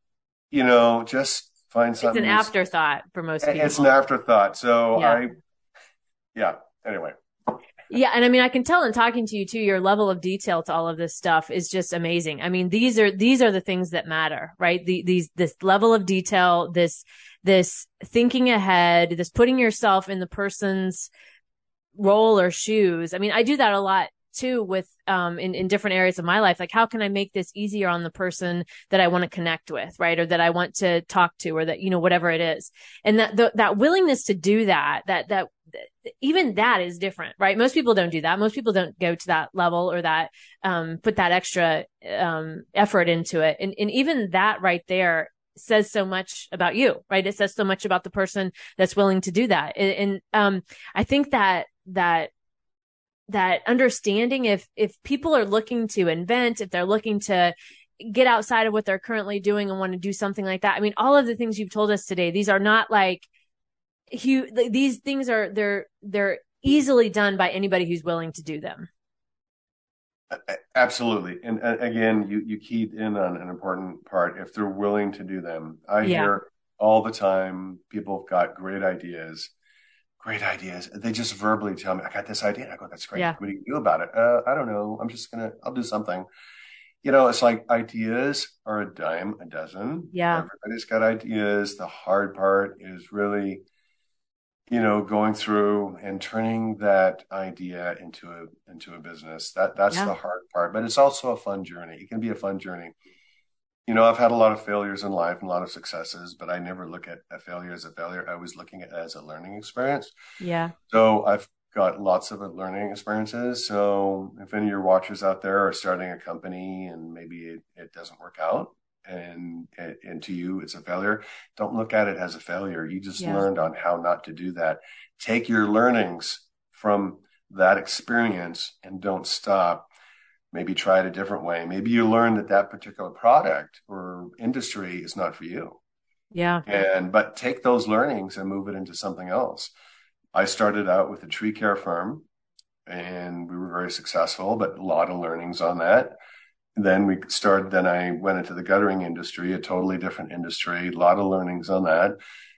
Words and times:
you 0.52 0.64
know, 0.64 1.04
just 1.04 1.50
find 1.70 1.92
It's 1.92 2.02
something. 2.02 2.24
It's 2.24 2.28
an 2.28 2.32
afterthought 2.32 3.04
for 3.14 3.24
most 3.24 3.46
people. 3.46 3.62
It's 3.62 3.80
an 3.80 3.86
afterthought. 3.86 4.58
So 4.58 5.00
Yeah. 5.00 5.12
I, 5.12 5.28
yeah. 6.36 6.56
Anyway, 6.86 7.12
yeah. 7.90 8.12
And 8.14 8.24
I 8.24 8.30
mean, 8.30 8.42
I 8.42 8.50
can 8.50 8.64
tell 8.64 8.84
in 8.84 8.94
talking 8.94 9.26
to 9.28 9.36
you 9.36 9.46
too, 9.46 9.60
your 9.60 9.80
level 9.80 10.10
of 10.10 10.22
detail 10.22 10.64
to 10.64 10.74
all 10.74 10.88
of 10.88 10.98
this 10.98 11.16
stuff 11.16 11.52
is 11.52 11.70
just 11.70 11.92
amazing. 11.94 12.42
I 12.42 12.50
mean, 12.50 12.70
these 12.70 12.98
are, 12.98 13.12
these 13.12 13.42
are 13.42 13.52
the 13.52 13.62
things 13.62 13.92
that 13.92 14.08
matter, 14.08 14.54
right? 14.58 14.86
The, 14.86 15.04
these, 15.04 15.30
this 15.36 15.56
level 15.62 15.94
of 15.94 16.06
detail, 16.06 16.72
this, 16.72 17.04
this 17.44 17.88
thinking 18.04 18.50
ahead, 18.50 19.12
this 19.12 19.30
putting 19.30 19.60
yourself 19.60 20.08
in 20.08 20.20
the 20.20 20.28
person's 20.28 21.10
role 21.98 22.40
or 22.40 22.52
shoes. 22.52 23.14
I 23.14 23.18
mean, 23.18 23.32
I 23.32 23.44
do 23.44 23.58
that 23.58 23.74
a 23.74 23.80
lot 23.80 24.10
too 24.34 24.64
with 24.64 24.88
um 25.08 25.40
in, 25.40 25.56
in 25.56 25.68
different 25.68 25.96
areas 25.96 26.20
of 26.20 26.26
my 26.26 26.40
life. 26.40 26.60
Like 26.60 26.72
how 26.72 26.86
can 26.86 27.02
i 27.02 27.10
make 27.10 27.34
this 27.34 27.52
easier 27.56 27.90
on 27.90 28.04
the 28.04 28.12
person 28.12 28.66
that 28.90 29.00
i 29.00 29.08
want 29.08 29.24
to 29.24 29.30
connect 29.30 29.72
with 29.72 29.96
right? 30.00 30.20
Or 30.20 30.26
that 30.26 30.40
i 30.40 30.50
want 30.50 30.76
to 30.76 31.02
talk 31.02 31.38
to 31.40 31.52
or 31.52 31.66
that 31.66 31.80
you 31.80 31.90
know 31.90 32.00
whatever 32.00 32.30
it 32.30 32.42
is. 32.42 32.72
And 33.04 33.20
that 33.20 33.36
the, 33.36 33.52
that 33.56 33.78
willingness 33.78 34.26
to 34.26 34.34
do 34.34 34.66
that 34.66 35.04
that 35.08 35.30
that 35.30 35.48
even 36.22 36.56
that 36.56 36.82
is 36.82 36.98
different 36.98 37.36
right? 37.40 37.58
Most 37.58 37.74
people 37.74 37.94
don't 37.94 38.12
do 38.12 38.22
that. 38.22 38.40
Most 38.40 38.56
people 38.56 38.74
don't 38.74 38.98
go 39.00 39.16
to 39.16 39.28
that 39.28 39.50
level 39.54 39.92
or 39.92 40.02
that 40.02 40.32
um 40.64 40.98
put 41.02 41.18
that 41.18 41.32
extra 41.32 41.86
um 42.18 42.64
effort 42.74 43.10
into 43.10 43.42
it. 43.42 43.58
And 43.60 43.74
and 43.78 43.92
even 43.92 44.30
that 44.32 44.62
right 44.62 44.84
there 44.88 45.30
says 45.58 45.92
so 45.92 46.06
much 46.06 46.48
about 46.52 46.76
you 46.76 47.04
right? 47.10 47.26
It 47.26 47.36
says 47.36 47.54
so 47.54 47.64
much 47.64 47.86
about 47.86 48.04
the 48.04 48.10
person 48.10 48.52
that's 48.78 48.96
willing 48.96 49.22
to 49.22 49.32
do 49.32 49.48
that. 49.48 49.74
And, 49.76 49.92
and 49.92 50.22
um 50.34 50.62
i 50.96 51.04
think 51.04 51.32
that 51.32 51.68
that 51.88 52.30
that 53.30 53.62
understanding 53.68 54.46
if 54.46 54.68
if 54.76 55.02
people 55.04 55.36
are 55.36 55.46
looking 55.46 55.88
to 55.88 56.08
invent 56.08 56.62
if 56.62 56.70
they're 56.70 56.86
looking 56.86 57.20
to 57.20 57.54
get 58.12 58.28
outside 58.28 58.66
of 58.66 58.74
what 58.74 58.86
they're 58.86 59.00
currently 59.00 59.40
doing 59.40 59.70
and 59.70 59.80
want 59.80 59.92
to 59.92 60.00
do 60.00 60.14
something 60.14 60.46
like 60.46 60.62
that. 60.62 60.76
I 60.76 60.80
mean 60.80 60.94
all 60.98 61.16
of 61.16 61.26
the 61.26 61.36
things 61.36 61.60
you've 61.60 61.72
told 61.72 61.92
us 61.92 62.06
today 62.06 62.32
these 62.32 62.50
are 62.50 62.60
not 62.60 62.90
like 62.90 63.28
huge 64.12 64.50
these 64.72 64.98
things 65.00 65.30
are 65.30 65.52
they're 65.54 65.88
they're 66.02 66.40
easily 66.64 67.10
done 67.10 67.38
by 67.38 67.50
anybody 67.50 67.86
who's 67.86 68.04
willing 68.04 68.32
to 68.34 68.44
do 68.44 68.60
them. 68.60 68.90
Absolutely. 70.76 71.38
And, 71.44 71.60
and 71.60 71.82
again 71.82 72.28
you 72.30 72.42
you 72.46 72.58
keyed 72.58 72.94
in 72.94 73.18
on 73.18 73.38
an 73.38 73.50
important 73.50 74.06
part. 74.06 74.40
If 74.40 74.54
they're 74.54 74.66
willing 74.66 75.12
to 75.14 75.24
do 75.24 75.42
them 75.42 75.80
i 75.88 76.02
yeah. 76.02 76.22
hear 76.22 76.48
all 76.80 77.04
the 77.04 77.12
time 77.12 77.80
people 77.90 78.20
have 78.20 78.30
got 78.30 78.56
great 78.56 78.84
ideas 78.84 79.50
great 80.20 80.44
ideas. 80.44 80.90
They 80.94 81.12
just 81.12 81.34
verbally 81.34 81.76
tell 81.76 81.96
me, 81.96 82.04
I 82.04 82.12
got 82.12 82.28
this 82.28 82.44
idea. 82.44 82.72
I 82.72 82.78
go, 82.78 82.88
that's 82.90 83.06
great. 83.06 83.20
Yeah. 83.20 83.36
What 83.38 83.48
do 83.48 83.54
you 83.54 83.64
do 83.66 83.78
about 83.78 84.02
it? 84.02 84.10
Uh, 84.16 84.42
I 84.46 84.54
don't 84.54 84.68
know. 84.68 85.00
I'm 85.02 85.10
just 85.10 85.32
going 85.32 85.50
to, 85.50 85.56
I'll 85.64 85.74
do 85.74 85.84
something. 85.84 86.26
You 87.04 87.14
know, 87.14 87.28
it's 87.28 87.42
like 87.42 87.66
ideas 87.70 88.50
are 88.66 88.82
a 88.82 88.94
dime 88.94 89.36
a 89.42 89.46
dozen. 89.46 90.10
Yeah. 90.12 90.40
Everybody's 90.40 90.86
got 90.86 91.02
ideas. 91.02 91.78
The 91.78 91.88
hard 91.88 92.36
part 92.36 92.82
is 92.82 93.14
really, 93.14 93.62
you 94.70 94.82
know, 94.82 95.02
going 95.02 95.34
through 95.34 95.98
and 96.04 96.20
turning 96.20 96.78
that 96.78 97.24
idea 97.32 97.96
into 98.02 98.30
a, 98.30 98.72
into 98.72 98.96
a 98.96 99.00
business. 99.00 99.54
That, 99.54 99.78
that's 99.78 99.96
yeah. 99.96 100.06
the 100.06 100.14
hard 100.14 100.42
part, 100.54 100.74
but 100.74 100.84
it's 100.84 100.98
also 100.98 101.32
a 101.32 101.38
fun 101.38 101.64
journey. 101.64 101.98
It 102.02 102.10
can 102.10 102.20
be 102.20 102.30
a 102.30 102.36
fun 102.36 102.60
journey 102.60 102.92
you 103.90 103.96
know, 103.96 104.06
I've 104.06 104.20
had 104.20 104.30
a 104.30 104.36
lot 104.36 104.52
of 104.52 104.64
failures 104.64 105.04
in 105.04 105.12
life 105.12 105.40
and 105.42 105.50
a 105.50 105.52
lot 105.52 105.64
of 105.64 105.72
successes, 105.72 106.36
but 106.36 106.48
I 106.48 106.60
never 106.60 106.88
look 106.88 107.08
at 107.08 107.22
a 107.32 107.40
failure 107.40 107.74
as 107.74 107.86
a 107.86 107.92
failure. 107.92 108.24
I 108.30 108.36
was 108.36 108.56
looking 108.56 108.84
at 108.84 108.90
it 108.90 108.94
as 108.94 109.16
a 109.16 109.22
learning 109.24 109.56
experience. 109.56 110.12
Yeah. 110.40 110.70
So 110.90 111.26
I've 111.26 111.50
got 111.74 112.00
lots 112.00 112.30
of 112.30 112.40
learning 112.54 112.92
experiences. 112.92 113.66
So 113.66 114.36
if 114.42 114.54
any 114.54 114.66
of 114.66 114.70
your 114.70 114.82
watchers 114.82 115.24
out 115.24 115.42
there 115.42 115.68
are 115.68 115.74
starting 115.74 116.12
a 116.12 116.20
company 116.20 116.86
and 116.86 117.12
maybe 117.12 117.38
it, 117.48 117.64
it 117.76 117.92
doesn't 117.92 118.20
work 118.20 118.38
out 118.40 118.76
and, 119.08 119.68
and 119.76 120.22
to 120.22 120.34
you 120.34 120.60
it's 120.60 120.76
a 120.76 120.82
failure, 120.82 121.24
don't 121.58 121.74
look 121.74 121.92
at 121.92 122.08
it 122.08 122.18
as 122.18 122.36
a 122.36 122.40
failure. 122.40 122.86
You 122.86 123.00
just 123.00 123.22
yeah. 123.22 123.36
learned 123.36 123.58
on 123.58 123.74
how 123.74 123.98
not 123.98 124.26
to 124.26 124.34
do 124.34 124.52
that. 124.52 124.82
Take 125.20 125.50
your 125.50 125.68
learnings 125.68 126.42
from 126.74 127.18
that 127.50 127.80
experience 127.80 128.78
and 128.84 129.02
don't 129.02 129.26
stop 129.26 129.89
maybe 130.52 130.74
try 130.74 131.00
it 131.00 131.06
a 131.06 131.12
different 131.12 131.44
way. 131.44 131.66
Maybe 131.66 131.92
you 131.92 132.10
learn 132.10 132.36
that 132.36 132.50
that 132.50 132.72
particular 132.72 133.12
product 133.12 133.82
or 133.88 134.30
industry 134.40 134.98
is 134.98 135.16
not 135.16 135.36
for 135.36 135.44
you. 135.44 135.80
Yeah. 136.32 136.62
And, 136.68 137.12
but 137.12 137.36
take 137.36 137.64
those 137.64 137.88
learnings 137.88 138.38
and 138.38 138.50
move 138.50 138.68
it 138.68 138.76
into 138.76 138.94
something 138.94 139.30
else. 139.30 139.72
I 140.34 140.46
started 140.46 140.88
out 140.90 141.10
with 141.10 141.24
a 141.24 141.28
tree 141.28 141.52
care 141.52 141.76
firm 141.76 142.24
and 142.88 143.50
we 143.50 143.56
were 143.56 143.72
very 143.72 143.92
successful, 143.92 144.56
but 144.56 144.78
a 144.78 144.84
lot 144.84 145.10
of 145.10 145.20
learnings 145.20 145.62
on 145.62 145.80
that. 145.80 146.14
Then 146.76 147.06
we 147.06 147.18
started, 147.28 147.72
then 147.72 147.86
I 147.86 148.12
went 148.12 148.40
into 148.40 148.54
the 148.54 148.64
guttering 148.64 149.02
industry, 149.02 149.54
a 149.54 149.60
totally 149.60 149.98
different 149.98 150.32
industry, 150.32 150.88
a 150.88 150.92
lot 150.92 151.20
of 151.20 151.26
learnings 151.28 151.70
on 151.70 151.84
that. 151.84 152.12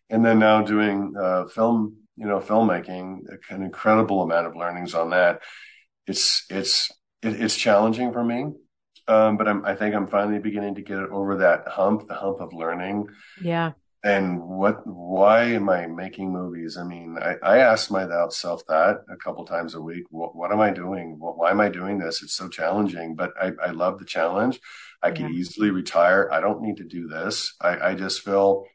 And 0.10 0.24
then 0.24 0.40
now 0.40 0.62
doing 0.62 1.14
uh, 1.20 1.46
film, 1.48 1.98
you 2.18 2.28
know, 2.28 2.40
filmmaking, 2.40 3.22
an 3.50 3.64
incredible 3.64 4.22
amount 4.22 4.48
of 4.48 4.56
learnings 4.56 4.94
on 4.94 5.10
that. 5.12 5.42
It's, 6.08 6.46
it's, 6.50 6.92
it, 7.22 7.42
it's 7.42 7.56
challenging 7.56 8.14
for 8.14 8.24
me. 8.24 8.54
Um, 9.08 9.38
but 9.38 9.48
I'm, 9.48 9.66
I 9.66 9.76
think 9.76 9.96
I'm 9.96 10.08
finally 10.08 10.40
beginning 10.40 10.76
to 10.76 10.82
get 10.82 10.98
over 10.98 11.38
that 11.38 11.68
hump, 11.68 12.08
the 12.08 12.14
hump 12.14 12.40
of 12.40 12.54
learning. 12.54 13.08
Yeah. 13.42 13.72
And 14.04 14.42
what, 14.42 14.86
why 14.86 15.44
am 15.44 15.70
I 15.70 15.86
making 15.86 16.32
movies? 16.32 16.78
I 16.78 16.84
mean, 16.84 17.18
I, 17.22 17.36
I 17.44 17.58
ask 17.60 17.92
myself 17.92 18.66
that 18.68 19.04
a 19.12 19.16
couple 19.18 19.46
times 19.46 19.76
a 19.76 19.82
week. 19.82 20.06
What, 20.10 20.36
what 20.36 20.52
am 20.52 20.60
I 20.60 20.72
doing? 20.72 21.18
What, 21.20 21.38
why 21.38 21.52
am 21.52 21.60
I 21.60 21.70
doing 21.70 22.00
this? 22.00 22.24
It's 22.24 22.36
so 22.36 22.48
challenging, 22.48 23.16
but 23.16 23.32
I, 23.40 23.52
I 23.62 23.72
love 23.72 24.00
the 24.00 24.06
challenge. 24.06 24.60
I 25.04 25.10
yeah. 25.10 25.16
can 25.16 25.34
easily 25.34 25.70
retire. 25.70 26.30
I 26.32 26.40
don't 26.40 26.62
need 26.62 26.78
to 26.78 26.84
do 26.84 27.08
this. 27.08 27.54
I, 27.62 27.92
I 27.92 27.96
just 27.96 28.22
feel, 28.22 28.66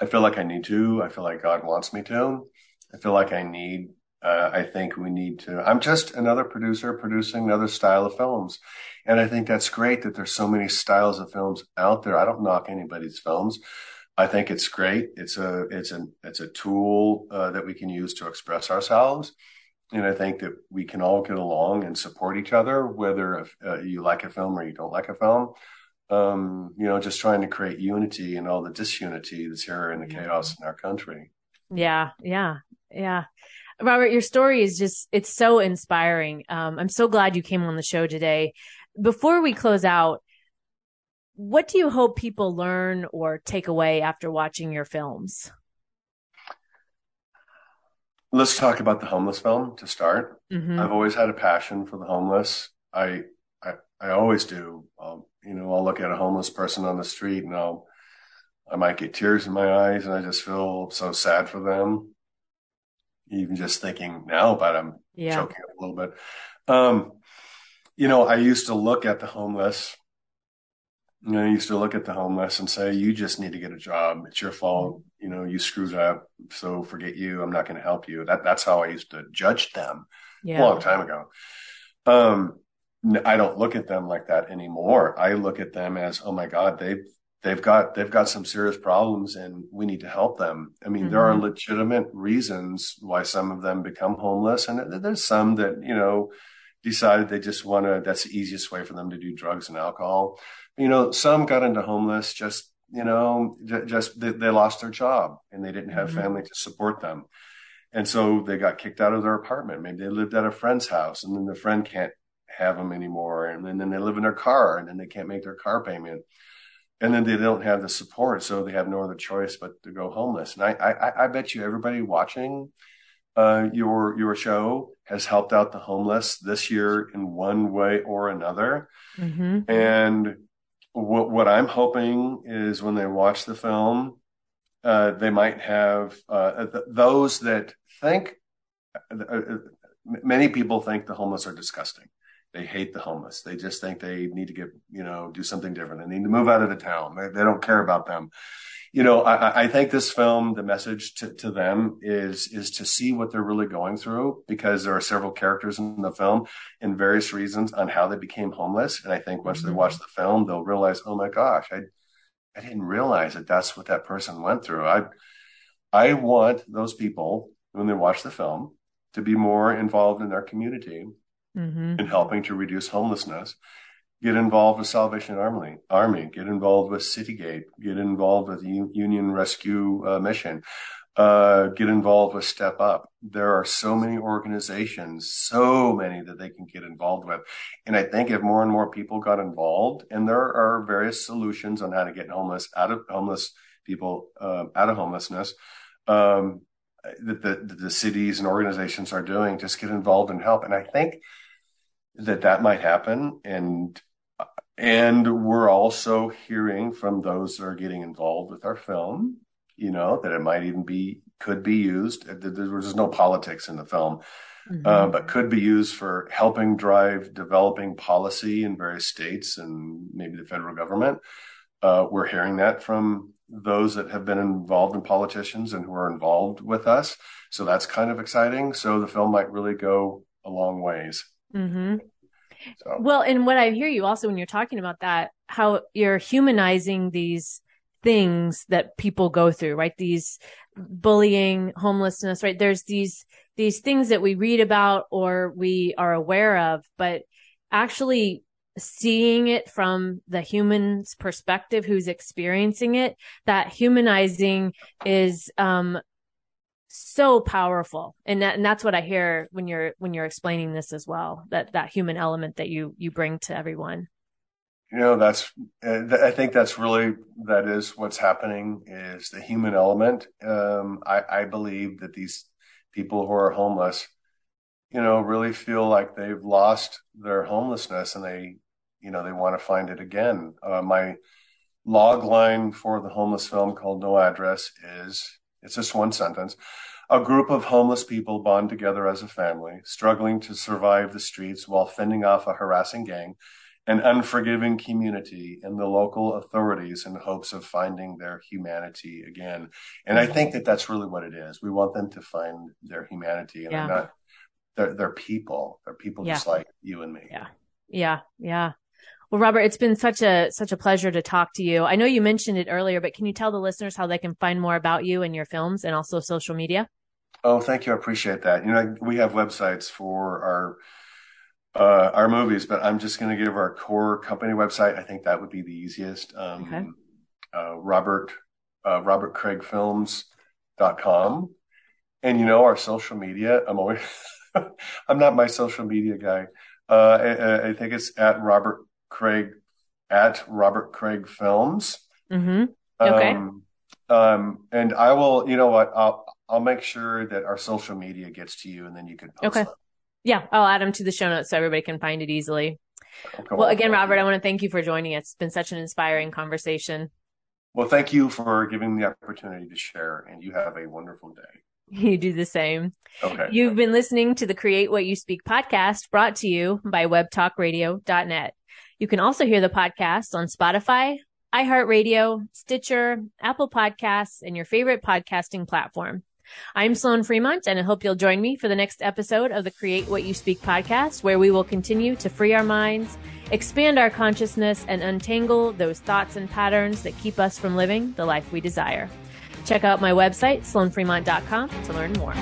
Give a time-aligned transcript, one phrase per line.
[0.00, 1.02] I feel like I need to.
[1.02, 2.46] I feel like God wants me to.
[2.94, 3.90] I feel like I need
[4.22, 5.60] uh, I think we need to.
[5.60, 8.58] I'm just another producer producing another style of films.
[9.06, 12.18] And I think that's great that there's so many styles of films out there.
[12.18, 13.58] I don't knock anybody's films.
[14.16, 15.10] I think it's great.
[15.16, 19.32] It's a, it's a, it's a tool uh, that we can use to express ourselves.
[19.92, 23.80] And I think that we can all get along and support each other, whether uh,
[23.80, 25.54] you like a film or you don't like a film.
[26.10, 30.00] Um, you know, just trying to create unity and all the disunity that's here in
[30.00, 31.30] the chaos in our country.
[31.72, 32.58] Yeah, yeah,
[32.90, 33.24] yeah.
[33.82, 36.44] Robert, your story is just, it's so inspiring.
[36.48, 38.52] Um, I'm so glad you came on the show today.
[39.00, 40.22] Before we close out,
[41.34, 45.50] what do you hope people learn or take away after watching your films?
[48.32, 50.40] Let's talk about the homeless film to start.
[50.52, 50.78] Mm-hmm.
[50.78, 52.68] I've always had a passion for the homeless.
[52.92, 53.22] I,
[53.62, 54.84] I, I always do.
[55.02, 57.86] Um, you know, I'll look at a homeless person on the street and I'll,
[58.70, 62.14] I might get tears in my eyes and I just feel so sad for them
[63.30, 65.36] even just thinking now about I'm yeah.
[65.36, 66.12] choking up a little bit.
[66.68, 67.12] Um,
[67.96, 69.96] you know, I used to look at the homeless.
[71.22, 73.58] You know, I used to look at the homeless and say, "You just need to
[73.58, 74.24] get a job.
[74.26, 75.02] It's your fault.
[75.18, 76.26] You know, you screwed up.
[76.50, 77.42] So forget you.
[77.42, 80.06] I'm not going to help you." That that's how I used to judge them
[80.42, 80.60] yeah.
[80.60, 81.26] a long time ago.
[82.06, 82.58] Um,
[83.24, 85.18] I don't look at them like that anymore.
[85.18, 87.04] I look at them as, "Oh my God, they've
[87.42, 91.04] they've got they've got some serious problems and we need to help them i mean
[91.04, 91.12] mm-hmm.
[91.12, 91.44] there are mm-hmm.
[91.44, 96.30] legitimate reasons why some of them become homeless and there's some that you know
[96.82, 99.78] decided they just want to that's the easiest way for them to do drugs and
[99.78, 100.38] alcohol
[100.76, 105.36] you know some got into homeless just you know just they, they lost their job
[105.52, 106.20] and they didn't have mm-hmm.
[106.20, 107.24] family to support them
[107.92, 110.88] and so they got kicked out of their apartment maybe they lived at a friend's
[110.88, 112.12] house and then the friend can't
[112.48, 115.28] have them anymore and then, then they live in their car and then they can't
[115.28, 116.22] make their car payment
[117.00, 119.90] and then they don't have the support, so they have no other choice but to
[119.90, 120.54] go homeless.
[120.54, 122.70] And I, I, I bet you everybody watching
[123.36, 128.28] uh, your your show has helped out the homeless this year in one way or
[128.28, 128.88] another.
[129.16, 129.70] Mm-hmm.
[129.70, 130.36] And
[130.92, 134.18] what what I'm hoping is when they watch the film,
[134.84, 138.34] uh, they might have uh, th- those that think.
[139.10, 139.58] Uh, uh,
[140.04, 142.06] many people think the homeless are disgusting.
[142.52, 143.42] They hate the homeless.
[143.42, 146.02] They just think they need to get, you know, do something different.
[146.02, 147.14] They need to move out of the town.
[147.14, 148.30] They, they don't care about them
[148.92, 152.84] you know, I, I, think this film, the message to, to them is is to
[152.84, 156.46] see what they're really going through because there are several characters in the film
[156.80, 159.04] and various reasons on how they became homeless.
[159.04, 159.68] And I think once mm-hmm.
[159.68, 161.82] they watch the film, they'll realize, oh my gosh, I
[162.56, 164.84] I didn't realize that that's what that person went through.
[164.84, 165.04] I
[165.92, 168.74] I want those people when they watch the film
[169.14, 171.06] to be more involved in their community
[171.56, 172.00] mm-hmm.
[172.00, 173.56] in helping to reduce homelessness
[174.22, 180.06] get involved with Salvation Army, Army, get involved with Citygate, get involved with Union Rescue
[180.06, 180.62] uh, Mission,
[181.16, 183.10] uh, get involved with Step Up.
[183.22, 187.40] There are so many organizations, so many that they can get involved with.
[187.86, 191.82] And I think if more and more people got involved, and there are various solutions
[191.82, 193.52] on how to get homeless out of homeless
[193.84, 195.54] people uh, out of homelessness.
[196.06, 196.62] Um,
[197.24, 200.64] that the, the cities and organizations are doing, just get involved and help.
[200.64, 201.14] And I think
[202.20, 203.40] that that might happen.
[203.44, 204.00] And
[204.80, 209.36] and we're also hearing from those that are getting involved with our film,
[209.76, 212.24] you know, that it might even be, could be used.
[212.26, 214.20] There's no politics in the film,
[214.70, 214.86] mm-hmm.
[214.86, 220.38] uh, but could be used for helping drive developing policy in various states and maybe
[220.38, 221.18] the federal government.
[221.82, 226.10] Uh, we're hearing that from those that have been involved in politicians and who are
[226.10, 227.18] involved with us.
[227.50, 228.72] So that's kind of exciting.
[228.72, 231.26] So the film might really go a long ways.
[231.54, 231.96] Mm-hmm.
[232.78, 232.96] So.
[233.00, 237.10] Well, and what I hear you also when you're talking about that, how you're humanizing
[237.10, 237.60] these
[238.02, 239.96] things that people go through, right?
[239.96, 240.38] These
[240.76, 242.58] bullying, homelessness, right?
[242.58, 247.22] There's these, these things that we read about or we are aware of, but
[247.70, 248.42] actually
[248.78, 254.72] seeing it from the human's perspective who's experiencing it, that humanizing
[255.04, 255.98] is, um,
[256.90, 258.16] so powerful.
[258.26, 261.44] And that, and that's what i hear when you're when you're explaining this as well
[261.50, 264.08] that that human element that you you bring to everyone.
[264.92, 265.52] You know that's
[265.84, 267.14] i think that's really
[267.44, 270.26] that is what's happening is the human element.
[270.42, 272.44] Um, I, I believe that these
[272.92, 274.08] people who are homeless
[274.90, 278.56] you know really feel like they've lost their homelessness and they
[279.00, 280.54] you know they want to find it again.
[280.60, 281.14] Uh, my
[281.84, 284.72] log line for the homeless film called no address
[285.06, 286.56] is it's just one sentence.
[287.08, 291.66] A group of homeless people bond together as a family, struggling to survive the streets
[291.66, 293.34] while fending off a harassing gang,
[293.86, 299.70] an unforgiving community, and the local authorities in hopes of finding their humanity again.
[300.06, 301.60] And I think that that's really what it is.
[301.60, 303.86] We want them to find their humanity, and yeah.
[303.86, 304.10] they're not.
[304.76, 305.80] They're, they're people.
[305.84, 306.34] They're people yeah.
[306.34, 307.22] just like you and me.
[307.28, 307.48] Yeah.
[307.88, 308.20] Yeah.
[308.38, 308.72] Yeah.
[309.30, 311.84] Well, Robert, it's been such a such a pleasure to talk to you.
[311.84, 314.34] I know you mentioned it earlier, but can you tell the listeners how they can
[314.34, 316.88] find more about you and your films and also social media?
[317.44, 317.92] Oh, thank you.
[317.92, 318.66] I appreciate that.
[318.66, 320.76] You know, we have websites for our
[321.76, 324.98] uh, our movies, but I'm just going to give our core company website.
[324.98, 326.34] I think that would be the easiest.
[326.34, 326.84] Um, okay.
[327.56, 328.32] Uh, Robert
[328.84, 331.54] uh, RobertCraigFilms.com,
[332.22, 333.62] and you know our social media.
[333.66, 334.00] I'm always
[335.08, 336.46] I'm not my social media guy.
[336.88, 338.80] Uh, I, I, think it's at Robert
[339.20, 339.50] Craig
[340.08, 341.98] at Robert Craig Films.
[342.32, 342.64] Mm-hmm.
[342.98, 343.30] Okay.
[343.30, 343.62] Um,
[344.08, 345.92] um, and I will, you know what?
[345.94, 349.28] I'll I'll make sure that our social media gets to you, and then you can
[349.28, 349.64] post okay.
[349.64, 349.74] Them.
[350.24, 352.78] Yeah, I'll add them to the show notes so everybody can find it easily.
[353.38, 355.20] Okay, well, again, Robert, I want to thank you for joining us.
[355.20, 357.10] It's been such an inspiring conversation.
[357.74, 361.34] Well, thank you for giving me the opportunity to share, and you have a wonderful
[361.34, 361.42] day.
[361.92, 362.92] You do the same.
[363.22, 363.48] Okay.
[363.50, 368.54] You've been listening to the Create What You Speak podcast brought to you by webtalkradio.net.
[369.00, 371.20] You can also hear the podcast on Spotify,
[371.54, 376.22] iHeartRadio, Stitcher, Apple Podcasts, and your favorite podcasting platform.
[376.74, 379.70] I'm Sloan Fremont, and I hope you'll join me for the next episode of the
[379.70, 383.16] Create What You Speak podcast, where we will continue to free our minds,
[383.50, 388.26] expand our consciousness, and untangle those thoughts and patterns that keep us from living the
[388.26, 389.08] life we desire.
[389.64, 392.34] Check out my website, sloanfremont.com, to learn more.